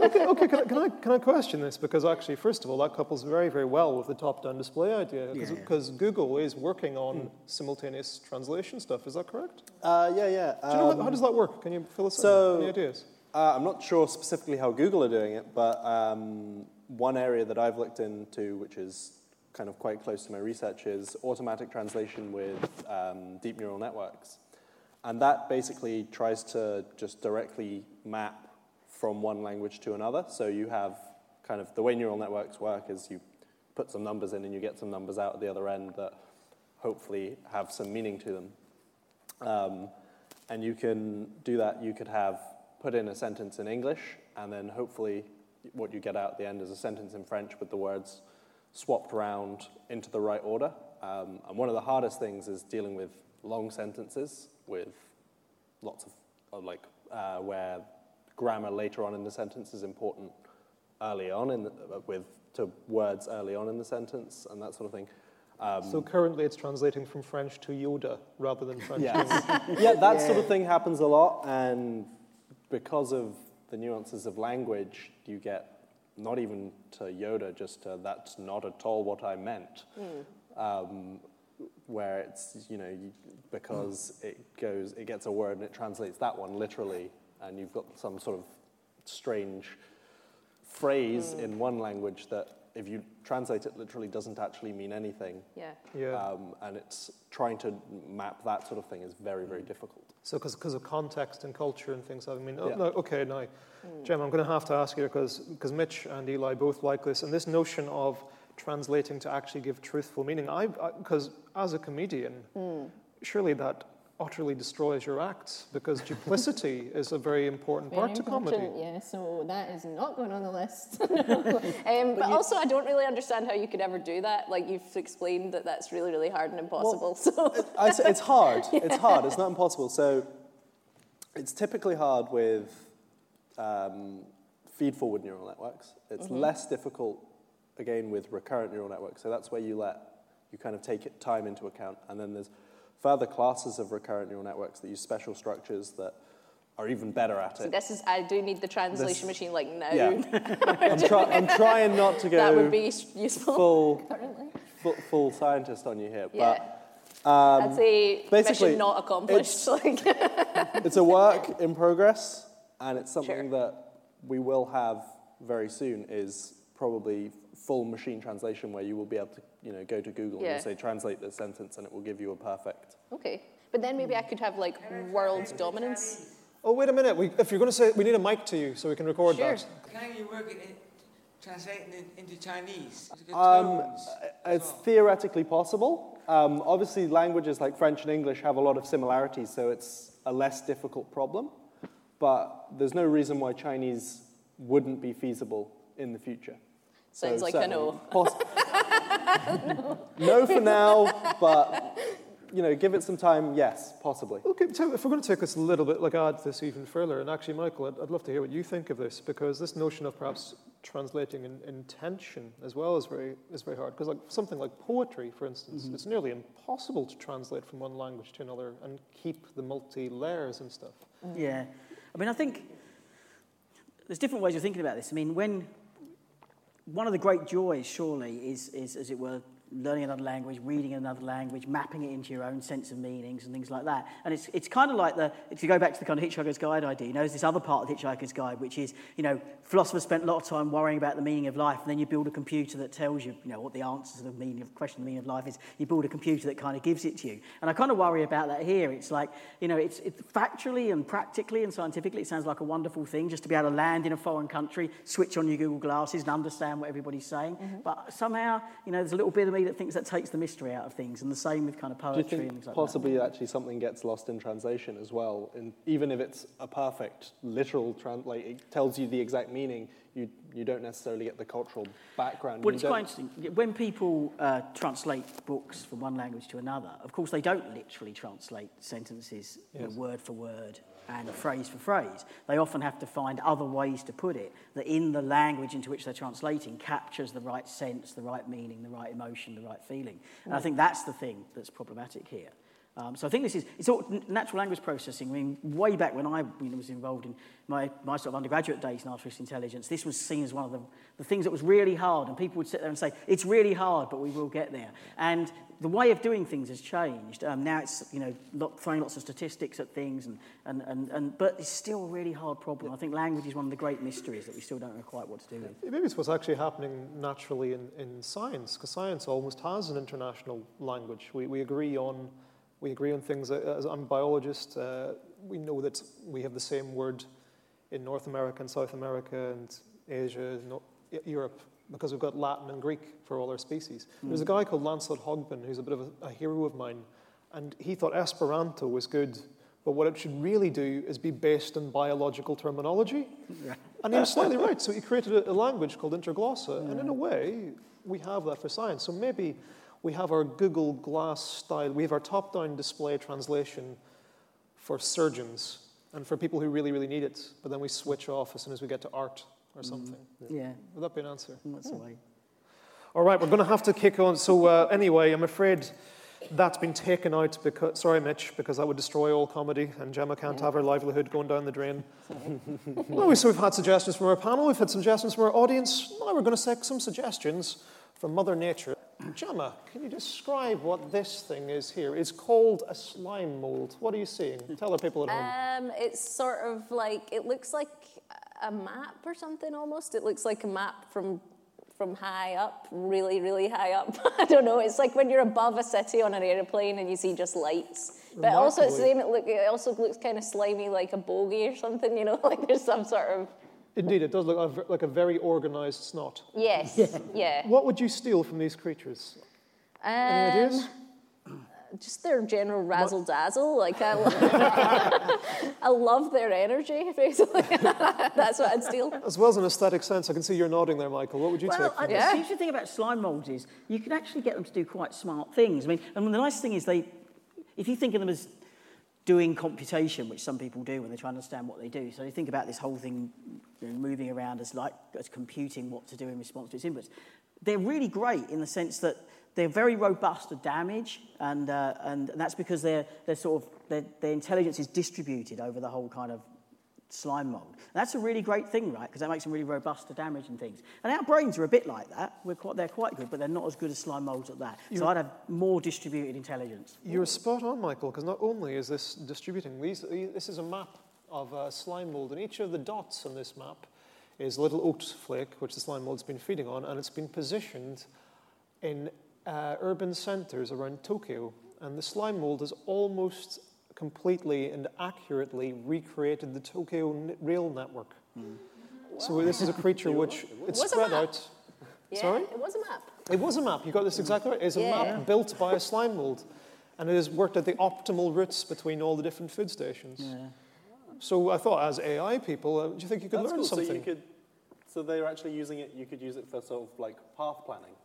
[0.00, 0.48] okay, okay.
[0.48, 1.76] Can I, can, I, can I question this?
[1.76, 5.32] Because actually, first of all, that couples very, very well with the top-down display idea.
[5.32, 5.98] Because yeah.
[5.98, 7.30] Google is working on mm.
[7.46, 9.06] simultaneous translation stuff.
[9.06, 9.62] Is that correct?
[9.84, 10.54] Uh, yeah, yeah.
[10.62, 11.62] Do you know um, how does that work?
[11.62, 12.62] Can you fill us so, in?
[12.62, 13.04] Any ideas?
[13.34, 17.58] Uh, I'm not sure specifically how Google are doing it, but um, one area that
[17.58, 19.12] I've looked into, which is
[19.52, 24.38] kind of quite close to my research, is automatic translation with um, deep neural networks.
[25.04, 28.48] And that basically tries to just directly map
[28.88, 30.24] from one language to another.
[30.28, 30.98] So you have
[31.46, 33.20] kind of the way neural networks work is you
[33.74, 36.14] put some numbers in and you get some numbers out at the other end that
[36.78, 38.48] hopefully have some meaning to them.
[39.42, 39.88] Um,
[40.48, 42.40] and you can do that, you could have
[42.80, 44.00] put in a sentence in English,
[44.36, 45.24] and then hopefully
[45.72, 48.22] what you get out at the end is a sentence in French with the words
[48.72, 50.72] swapped around into the right order.
[51.02, 53.10] Um, and one of the hardest things is dealing with
[53.42, 54.88] long sentences with
[55.82, 56.12] lots of,
[56.52, 57.80] of like, uh, where
[58.36, 60.30] grammar later on in the sentence is important
[61.00, 64.74] early on in the, uh, with to words early on in the sentence and that
[64.74, 65.06] sort of thing.
[65.60, 69.02] Um, so currently it's translating from French to Yoda rather than French.
[69.02, 69.28] Yes.
[69.78, 70.26] yeah, that yeah.
[70.26, 72.06] sort of thing happens a lot, and
[72.70, 73.34] because of
[73.70, 75.78] the nuances of language, you get
[76.16, 79.84] not even to Yoda, just to that's not at all what I meant.
[80.56, 81.20] Um,
[81.86, 83.12] where it's, you know, you,
[83.50, 87.10] because it goes, it gets a word and it translates that one literally,
[87.42, 88.44] and you've got some sort of
[89.04, 89.66] strange
[90.68, 95.42] phrase in one language that if you translate it literally doesn't actually mean anything.
[95.56, 95.72] Yeah.
[95.96, 96.14] Yeah.
[96.14, 97.74] Um, and it's trying to
[98.08, 100.07] map that sort of thing is very, very difficult.
[100.28, 102.74] So because of context and culture and things, I mean, oh, Yeah.
[102.76, 103.46] no, okay, now,
[103.80, 104.04] hmm.
[104.04, 107.22] Jim, I'm going to have to ask you because Mitch and Eli both like this,
[107.22, 108.22] and this notion of
[108.54, 110.46] translating to actually give truthful meaning.
[110.50, 110.66] I
[110.98, 112.88] because as a comedian, hmm.
[113.22, 113.84] surely that
[114.20, 118.68] utterly destroys your acts because duplicity is a very important part to comedy.
[118.76, 121.00] yeah, so that is not going on the list.
[121.02, 124.48] um, but also, I don't really understand how you could ever do that.
[124.48, 127.14] Like, you've explained that that's really, really hard and impossible.
[127.14, 128.64] so I it's hard.
[128.72, 129.24] It's hard.
[129.24, 129.88] It's not impossible.
[129.88, 130.26] So
[131.36, 132.88] it's typically hard with
[133.56, 134.20] um,
[134.76, 135.94] feed-forward neural networks.
[136.10, 136.36] It's Mm-hmm.
[136.40, 137.24] less difficult,
[137.78, 139.22] again, with recurrent neural networks.
[139.22, 140.00] So that's where you let
[140.50, 142.50] you kind of take it, time into account, and then there's
[143.00, 146.14] further classes of recurrent neural networks that use special structures that
[146.76, 147.58] are even better at it.
[147.58, 147.70] So it.
[147.72, 149.92] this is, I do need the translation This- machine like now.
[149.92, 150.10] Yeah.
[150.66, 153.54] I'm, try, I'm trying not to go that would be useful.
[153.56, 154.46] full, Currently.
[154.82, 156.58] full, full scientist on you here, Yeah.
[156.58, 156.74] but
[157.28, 159.66] um, I'd say basically, mission not accomplished.
[159.66, 160.00] Like,
[160.84, 162.46] it's a work in progress,
[162.80, 163.50] and it's something Sure.
[163.50, 163.74] that
[164.26, 165.02] we will have
[165.40, 166.06] very soon.
[166.08, 167.32] Is probably
[167.66, 170.54] full machine translation, where you will be able to, you know, go to Google Yeah.
[170.54, 172.96] and say translate this sentence, and it will give you a perfect.
[173.12, 173.42] okay.
[173.70, 174.76] But then maybe I could have like
[175.12, 176.30] world dominance.
[176.64, 177.14] Oh, wait a minute.
[177.14, 179.04] We, if you're going to say, we need a mic to you so we can
[179.04, 179.54] record Sure.
[179.54, 179.66] that.
[179.92, 180.74] Can you work it in,
[181.42, 183.10] translating it into Chinese?
[183.32, 184.08] Um, tones.
[184.46, 186.18] it's theoretically possible.
[186.28, 190.32] Um, obviously, languages like French and English have a lot of similarities, so it's a
[190.32, 191.50] less difficult problem.
[192.18, 194.22] But there's no reason why Chinese
[194.58, 196.56] wouldn't be feasible in the future.
[197.18, 198.00] Sounds like a certainly no.
[198.12, 198.32] poss-
[200.18, 201.98] no for now, but
[202.52, 203.54] you know, give it some time.
[203.54, 204.40] Yes, possibly.
[204.46, 206.86] Okay, so if we're going to take this a little bit, like add this even
[206.86, 209.58] further, and actually, Michael, I'd, I'd love to hear what you think of this because
[209.58, 210.54] this notion of perhaps
[210.84, 213.94] translating in, intention as well is very is very hard.
[213.94, 215.94] Because like something like poetry, for instance, mm-hmm.
[215.94, 220.60] it's nearly impossible to translate from one language to another and keep the multi layers
[220.60, 220.94] and stuff.
[221.36, 221.64] Yeah.
[222.14, 222.62] I mean, I think
[224.06, 225.08] there's different ways of thinking about this.
[225.10, 225.66] I mean, when
[226.92, 230.94] one of the great joys, surely, is, is as it were, learning another language, reading
[230.94, 234.06] another language, mapping it into your own sense of meanings and things like that.
[234.24, 236.24] And it's, it's kind of like the, if you go back to the kind of
[236.24, 238.94] Hitchhiker's Guide idea, you know, there's this other part of the Hitchhiker's Guide, which is,
[239.16, 241.90] you know, philosophers spent a lot of time worrying about the meaning of life, and
[241.90, 244.32] then you build a computer that tells you, you know, what the answer to the
[244.32, 245.58] meaning of question, the meaning of life is.
[245.78, 247.40] You build a computer that kind of gives it to you.
[247.60, 248.90] And I kind of worry about that here.
[248.92, 252.64] It's like, you know, it's, it's factually and practically and scientifically, it sounds like a
[252.64, 255.56] wonderful thing just to be able to land in a foreign country, switch on your
[255.56, 257.56] Google glasses and understand what everybody's saying.
[257.56, 257.76] Mm-hmm.
[257.84, 260.38] But somehow, you know, there's a little bit of me that thinks that takes the
[260.38, 262.50] mystery out of things, and the same with kind of Do you poetry think and
[262.52, 265.50] things like possibly actually something gets lost in translation as well?
[265.54, 269.88] And even if it's a perfect literal translate, it tells you the exact meaning.
[270.14, 272.64] You you don't necessarily get the cultural background.
[272.64, 273.54] Well, You it's don't- quite interesting.
[273.54, 278.12] When people uh, translate books from one language to another, of course, they don't literally
[278.12, 282.24] translate sentences you know, word for word and phrase for phrase.
[282.46, 285.90] They often have to find other ways to put it that in the language into
[285.90, 289.82] which they're translating captures the right sense, the right meaning, the right emotion, the right
[289.88, 290.20] feeling.
[290.44, 292.50] And I think that's the thing that's problematic here.
[292.98, 295.30] Um, so I think this is it's all natural language processing.
[295.30, 297.34] I mean, way back when I you know, was involved in
[297.68, 300.72] my, my sort of undergraduate days in artificial intelligence, this was seen as one of
[300.72, 300.80] the,
[301.18, 302.26] the things that was really hard.
[302.26, 304.90] And people would sit there and say, it's really hard, but we will get there.
[305.16, 307.44] And the way of doing things has changed.
[307.44, 311.08] Um, now it's, you know, lot, throwing lots of statistics at things, and, and, and,
[311.10, 312.92] and, but it's still a really hard problem.
[312.92, 315.28] I think language is one of the great mysteries that we still don't know quite
[315.28, 315.92] what to do with.
[315.92, 320.66] Maybe it's what's actually happening naturally in, in science, because science almost has an international
[320.80, 321.30] language.
[321.32, 322.28] We, we agree on
[322.80, 323.50] we agree on things.
[323.50, 325.08] Uh, As I'm a biologist, uh,
[325.46, 327.24] we know that we have the same word
[327.90, 329.76] in North America and South America and
[330.08, 330.58] Asia,
[331.12, 331.60] E- Europe,
[331.90, 334.06] because we've got Latin and Greek for all our species.
[334.22, 337.02] There's a guy called Lancelot Hogben who's a bit of a, a hero of mine,
[337.52, 339.38] and he thought Esperanto was good,
[339.84, 343.26] but what it should really do is be based on biological terminology.
[344.04, 344.80] And he was slightly right.
[344.82, 347.70] So he created a, a language called interglossa, and in a way,
[348.04, 349.02] we have that for science.
[349.02, 349.56] So maybe
[350.08, 353.94] we have our Google Glass style, we have our top down display translation
[354.74, 355.80] for surgeons
[356.14, 358.72] and for people who really, really need it, but then we switch off as soon
[358.72, 359.44] as we get to art
[359.76, 360.16] or something.
[360.48, 361.58] Yeah, Would that be an answer?
[361.62, 362.16] that's the way.
[363.14, 364.38] All right, we're going to have to kick on.
[364.38, 365.86] So, uh, anyway, I'm afraid
[366.52, 370.36] That's been taken out because, sorry, Mitch, because that would destroy all comedy and Gemma
[370.36, 372.02] can't have her livelihood going down the drain.
[373.08, 376.10] well, so we've had suggestions from our panel, we've had suggestions from our audience.
[376.18, 377.82] Now we're going to take some suggestions
[378.14, 378.94] from Mother Nature.
[379.34, 382.14] Gemma, can you describe what this thing is here?
[382.14, 383.96] It's called a slime mold.
[384.00, 384.60] What are you seeing?
[384.76, 385.90] Tell the people at home.
[385.90, 387.88] Um, it's sort of like it looks like
[388.62, 390.14] a map or something almost.
[390.14, 391.40] It looks like a map from
[391.96, 394.16] from high up, really, really high up.
[394.38, 394.78] I don't know.
[394.78, 398.20] It's like when you're above a city on an airplane and you see just lights.
[398.36, 399.18] But also, it's the same.
[399.18, 402.16] It, look, it also looks kind of slimy, like a bogey or something.
[402.16, 403.48] You know, like there's some sort of.
[403.98, 406.40] Indeed, it does look like a very organised snot.
[406.56, 407.18] Yes.
[407.34, 407.66] Yeah.
[407.66, 409.38] What would you steal from these creatures?
[410.04, 410.88] Um, Any ideas?
[412.00, 413.76] Just their general razzle dazzle.
[413.76, 414.12] Like I,
[415.82, 417.10] I love their energy.
[417.16, 419.12] Basically, that's what I'd steal.
[419.26, 421.40] As well as an aesthetic sense, I can see you're nodding there, Michael.
[421.40, 421.98] What would you Well, take?
[421.98, 424.72] I, from the interesting thing about slime molds is you can actually get them to
[424.72, 425.86] do quite smart things.
[425.86, 427.04] I mean, and the nice thing is they,
[427.76, 428.46] if you think of them as
[429.28, 432.22] doing computation, which some people do when they try to understand what they do, so
[432.22, 433.30] they think about this whole thing
[433.82, 436.86] you know, moving around as like as computing what to do in response to its
[436.86, 437.10] inputs.
[437.62, 439.16] They're really great in the sense that
[439.54, 444.04] they're very robust to damage, and, uh, and that's because they're, they're sort of, their,
[444.22, 446.40] their intelligence is distributed over the whole kind of
[447.10, 447.74] slime mold.
[447.74, 449.08] And that's a really great thing, right?
[449.08, 450.80] Because that makes them really robust to damage and things.
[451.04, 452.34] And our brains are a bit like that.
[452.44, 454.78] We're quite, they're quite good, but they're not as good as slime molds at that.
[454.94, 456.98] So I'd have more distributed intelligence.
[457.04, 460.98] You're spot on, Michael, because not only is this distributing, these, this is a map
[461.30, 463.86] of uh, slime mold, and each of the dots on this map
[464.38, 467.28] is a little oat flake, which the slime mold's been feeding on, and it's been
[467.28, 468.04] positioned
[468.82, 469.10] in
[469.46, 471.52] uh, urban centers around Tokyo.
[471.80, 473.60] And the slime mold has almost
[474.02, 478.14] completely and accurately recreated the Tokyo n- rail network.
[479.18, 481.48] So this is a creature which it's was spread out.
[482.10, 482.42] Yeah, Sorry?
[482.42, 483.02] it was a map.
[483.28, 483.84] It was a map.
[483.84, 484.62] You got this exactly right.
[484.62, 484.90] It's a Yeah.
[485.16, 486.44] map built by a slime mold,
[486.98, 490.20] and it has worked at the optimal routes between all the different food stations.
[491.18, 493.64] So I thought, as AI people, uh, do you think you could That's learn cool.
[493.66, 493.88] something?
[493.88, 494.22] So you could,
[494.86, 495.90] so they're actually using it.
[495.92, 497.96] You could use it for sort of like path planning.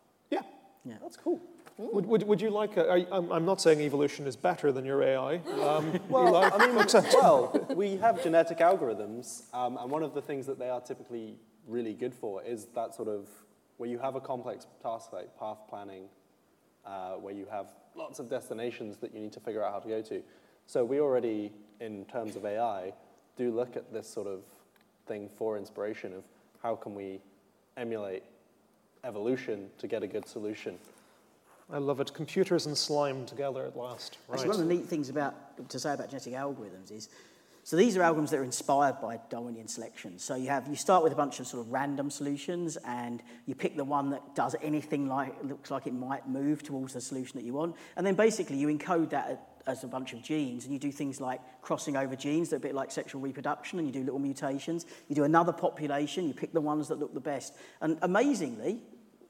[0.86, 0.93] Yeah.
[0.93, 0.97] Yeah.
[1.01, 1.41] That's cool.
[1.77, 2.77] Would, would, would you like?
[2.77, 5.38] A, I, I'm, I'm not saying evolution is better than your AI.
[5.61, 6.75] Um, Well, like- I mean,
[7.13, 11.36] well, we have genetic algorithms, um, and one of the things that they are typically
[11.67, 13.27] really good for is that sort of
[13.77, 16.03] where you have a complex task like path planning,
[16.86, 19.88] uh, where you have lots of destinations that you need to figure out how to
[19.88, 20.21] go to.
[20.67, 22.93] So we already, in terms of AI,
[23.36, 24.41] do look at this sort of
[25.07, 26.23] thing for inspiration of
[26.61, 27.19] how can we
[27.77, 28.23] emulate
[29.03, 30.77] evolution to get a good solution.
[31.71, 32.13] I love it.
[32.13, 34.17] Computers and slime together at last.
[34.27, 34.35] Right.
[34.35, 37.09] Actually, one of the neat things about, to say about genetic algorithms is,
[37.65, 40.19] so these are algorithms that are inspired by Darwinian selection.
[40.19, 43.55] So you have, you start with a bunch of sort of random solutions and you
[43.55, 47.39] pick the one that does anything like, looks like it might move towards the solution
[47.39, 47.77] that you want.
[47.95, 51.21] And then basically you encode that as a bunch of genes and you do things
[51.21, 54.19] like crossing over genes that are a bit like sexual reproduction and you do little
[54.19, 54.85] mutations.
[55.07, 57.53] You do another population, you pick the ones that look the best.
[57.79, 58.81] And amazingly,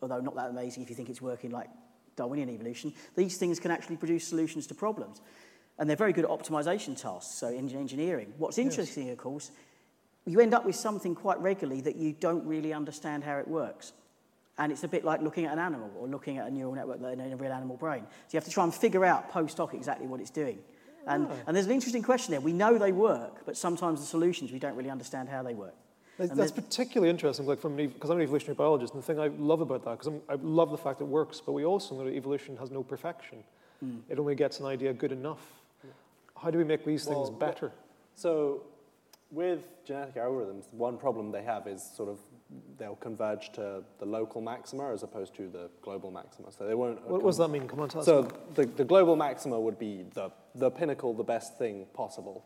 [0.04, 1.70] although not that amazing if you think it's working like
[2.16, 5.22] Darwinian evolution, these things can actually produce solutions to problems.
[5.80, 8.34] And they're very good at optimization tasks, so in engineering.
[8.38, 9.50] What's interesting, of course,
[10.26, 13.94] you end up with something quite regularly that you don't really understand how it works.
[14.58, 17.00] And it's a bit like looking at an animal or looking at a neural network
[17.02, 18.04] in a real animal brain.
[18.04, 20.60] So you have to try and figure out post hoc exactly what it's doing.
[21.08, 22.40] And, and there's an interesting question there.
[22.40, 25.76] We know they work, but sometimes the solutions we don't really understand how they work.
[26.18, 29.28] That's, that's particularly interesting, like from because I'm an evolutionary biologist, and the thing I
[29.28, 32.14] love about that, because I love the fact it works, but we also know that
[32.14, 33.44] evolution has no perfection.
[33.84, 34.02] Mm.
[34.10, 35.42] It only gets an idea good enough.
[36.40, 37.72] How do we make these things better?
[38.16, 38.64] So,
[39.32, 42.20] with genetic algorithms, one problem they have is sort of
[42.78, 46.52] they'll converge to the local maxima as opposed to the global maxima.
[46.52, 47.02] So they won't.
[47.08, 47.68] What does that mean?
[47.68, 51.24] Come on, tell us So the, the global maxima would be the, the pinnacle, the
[51.24, 52.46] best thing possible.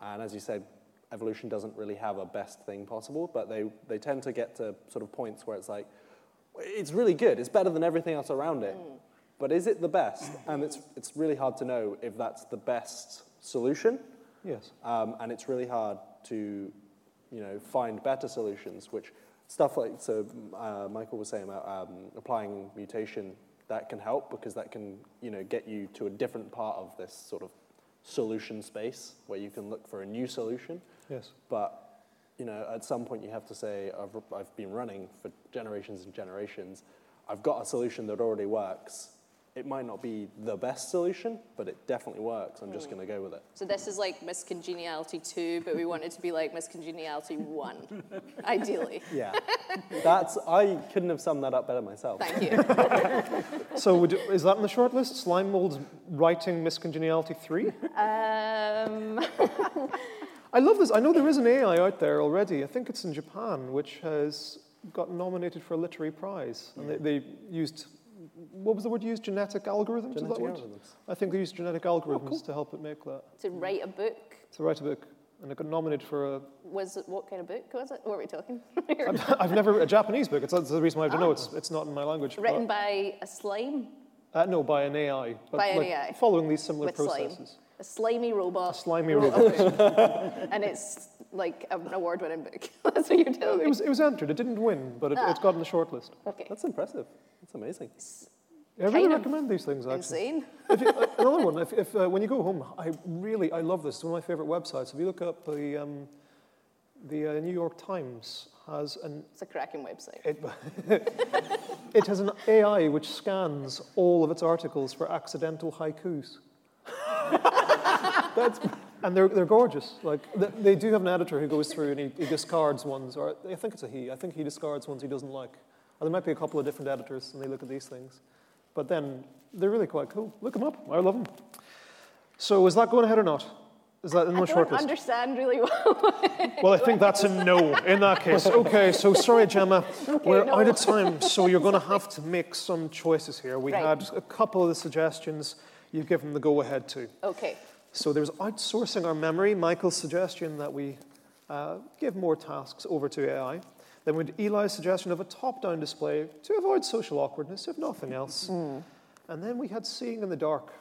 [0.00, 0.64] And as you said,
[1.12, 4.74] evolution doesn't really have a best thing possible, but they, they tend to get to
[4.88, 5.86] sort of points where it's like,
[6.58, 8.76] it's really good, it's better than everything else around it.
[9.38, 10.32] But is it the best?
[10.46, 13.98] And it's, it's really hard to know if that's the best solution.
[14.44, 14.72] Yes.
[14.84, 16.70] Um, and it's really hard to,
[17.32, 19.12] you know, find better solutions, which
[19.48, 23.32] stuff like, so uh, Michael was saying about um, applying mutation,
[23.68, 26.96] that can help because that can, you know, get you to a different part of
[26.98, 27.50] this sort of
[28.02, 30.80] solution space where you can look for a new solution.
[31.08, 31.30] Yes.
[31.48, 32.02] But,
[32.38, 36.04] you know, at some point you have to say, I've, I've been running for generations
[36.04, 36.82] and generations.
[37.28, 39.10] I've got a solution that already works.
[39.60, 42.62] It might not be the best solution, but it definitely works.
[42.62, 42.94] I'm just Hmm.
[42.94, 43.42] going to go with it.
[43.52, 46.66] So this is like Miss Congeniality 2, but we want it to be like Miss
[46.66, 48.02] Congeniality 1,
[48.46, 49.02] ideally.
[49.12, 49.32] Yeah.
[50.02, 52.22] That's, I couldn't have summed that up better myself.
[52.22, 52.64] Thank you.
[53.76, 55.14] So would, is that in the shortlist?
[55.14, 57.68] Slime Mold's writing Miss Congeniality 3?
[57.68, 57.74] Um,
[60.52, 60.90] I love this.
[60.90, 62.64] I know there is an AI out there already.
[62.64, 64.58] I think it's in Japan, which has
[64.92, 66.72] got nominated for a literary prize.
[66.76, 67.86] And they, they used,
[68.52, 69.22] what was the word used?
[69.22, 70.16] Genetic algorithms?
[70.16, 70.54] is that Genetic word?
[70.56, 70.94] algorithms.
[71.08, 73.22] I think they used genetic algorithms to help it make that.
[73.40, 74.36] to write a book.
[74.56, 75.06] To write a book.
[75.42, 76.40] And it got nominated for a.
[76.64, 78.00] Was it, what kind of book was it?
[78.04, 78.60] What were we talking?
[79.08, 80.42] I've, I've never, a Japanese book.
[80.42, 81.30] It's, that's the reason why I don't know.
[81.30, 82.36] It's, it's not in my language.
[82.36, 83.88] but- Written by a slime
[84.34, 85.36] Uh, no, by an AI.
[85.50, 86.12] But By an like AI.
[86.20, 87.08] Following these similar with slime.
[87.28, 87.56] processes.
[87.78, 88.76] A slimy robot.
[88.76, 89.40] A slimy robot.
[90.52, 92.68] and it's like an award-winning book.
[92.94, 93.64] That's what you're telling me.
[93.64, 94.30] It was, it was entered.
[94.30, 95.30] It didn't win, but it, Ah.
[95.30, 96.10] it's got on the shortlist.
[96.26, 96.46] Okay.
[96.48, 97.06] That's impressive.
[97.40, 97.90] That's amazing.
[98.80, 99.96] I really recommend these things, actually.
[100.28, 100.44] Insane.
[100.70, 103.60] If you, uh, another one, if, if uh, when you go home, I really, I
[103.60, 103.96] love this.
[103.96, 104.92] It's one of my favorite websites.
[104.94, 106.08] If you look up the, um,
[107.08, 110.20] the uh, New York Times has an, It's a cracking website.
[110.24, 110.42] it,
[111.94, 116.38] it has an AI which scans all of its articles for accidental haikus.
[118.34, 118.60] That's,
[119.02, 119.94] and they're, they're gorgeous.
[120.02, 123.16] Like th- they do have an editor who goes through and he, he discards ones,
[123.16, 124.10] or I think it's a he.
[124.10, 125.52] I think he discards ones he doesn't like.
[126.00, 128.20] Or there might be a couple of different editors, and they look at these things.
[128.74, 130.32] But then they're really quite cool.
[130.40, 130.76] Look them up.
[130.90, 131.26] I love them.
[132.38, 133.44] So is that going ahead or not?
[134.02, 136.54] Is that in the I don't understand really well.
[136.62, 138.46] Well, I think that's a no in that case.
[138.46, 139.84] Okay, so sorry, Gemma.
[140.24, 140.54] We're no.
[140.58, 143.58] out of time, so you're going to have to make some choices here.
[143.58, 143.84] We Right.
[143.84, 145.56] had a couple of the suggestions
[145.92, 147.08] you've given the go ahead to.
[147.22, 147.56] okay.
[147.92, 150.96] So there's outsourcing our memory, Michael's suggestion that we
[151.48, 153.60] uh, give more tasks over to AI.
[154.04, 157.76] Then we had Eli's suggestion of a top down display to avoid social awkwardness, if
[157.78, 158.46] nothing else.
[158.46, 158.78] Hmm.
[159.28, 160.72] And then we had seeing in the dark.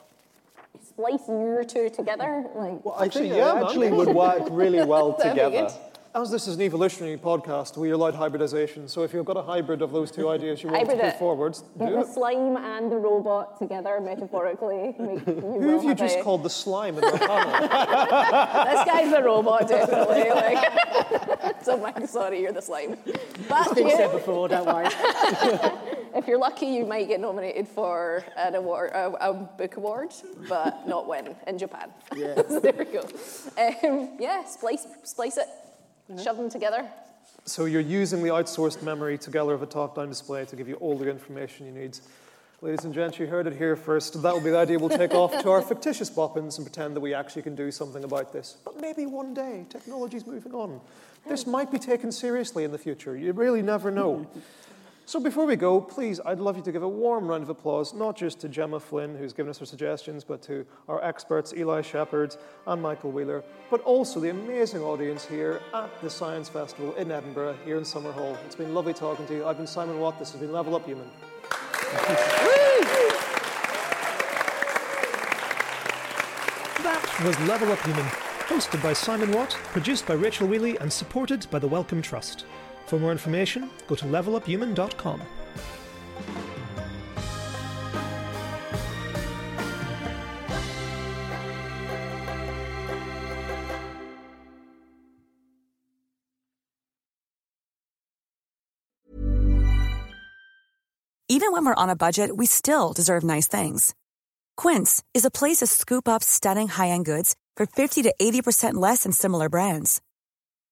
[0.88, 2.46] Splice your two together.
[2.56, 5.70] Like, Well, I Actually, think yeah, actually would work really well together.
[6.14, 6.22] Good.
[6.22, 8.88] As this is an evolutionary podcast, we allowed hybridization.
[8.88, 11.14] So if you've got a hybrid of those two ideas you want Hybrid to put
[11.16, 11.20] it.
[11.20, 12.08] forward, Get do the it.
[12.08, 14.96] slime and the robot together, metaphorically.
[15.00, 17.70] Make, you Who will have you just a- called the slime in our panel?
[18.70, 20.30] This guy's the robot, definitely.
[20.30, 22.98] Like, so, Mike, sorry, you're the slime.
[23.48, 24.88] But It's been you- said before, don't worry.
[26.16, 30.10] if you're lucky, you might get nominated for an award, a, a book award,
[30.48, 31.90] but not win in Japan.
[32.16, 32.34] Yeah.
[32.36, 33.02] there we go.
[33.58, 35.48] Um, yeah, splice, splice it,
[36.10, 36.24] Mm-hmm.
[36.24, 36.88] shove them together.
[37.46, 40.98] So you're using the outsourced memory together of a top-down display to give you all
[40.98, 41.98] the information you need.
[42.62, 44.22] Ladies and gents, you heard it here first.
[44.22, 44.80] That will be the idea.
[44.80, 48.04] We'll take off to our fictitious boppins and pretend that we actually can do something
[48.04, 48.58] about this.
[48.66, 50.82] But maybe one day, technology's moving on.
[51.28, 51.52] This hmm.
[51.52, 53.16] might be taken seriously in the future.
[53.16, 54.28] You really never know.
[55.10, 57.96] So before we go, please, I'd love you to give a warm round of applause,
[57.96, 61.82] not just to Gemma Flynn, who's given us her suggestions, but to our experts, Eli
[61.82, 62.38] Shepherd
[62.68, 67.58] and Michael Wheeler, but also the amazing audience here at the Science Festival in Edinburgh,
[67.66, 68.38] here in Summerhall.
[68.46, 69.48] It's been lovely talking to you.
[69.48, 70.20] I've been Simon Watt.
[70.20, 71.10] This has been Level Up Human.
[76.84, 78.06] That was Level Up Human,
[78.46, 82.46] hosted by Simon Watt, produced by Rachel Wheely, and supported by the Wellcome Trust.
[82.90, 85.22] For more information, go to leveluphuman.com.
[101.32, 103.94] Even when we're on a budget, we still deserve nice things.
[104.58, 109.04] Quince is a place to scoop up stunning high-end goods for 50 to 80% less
[109.04, 110.02] than similar brands.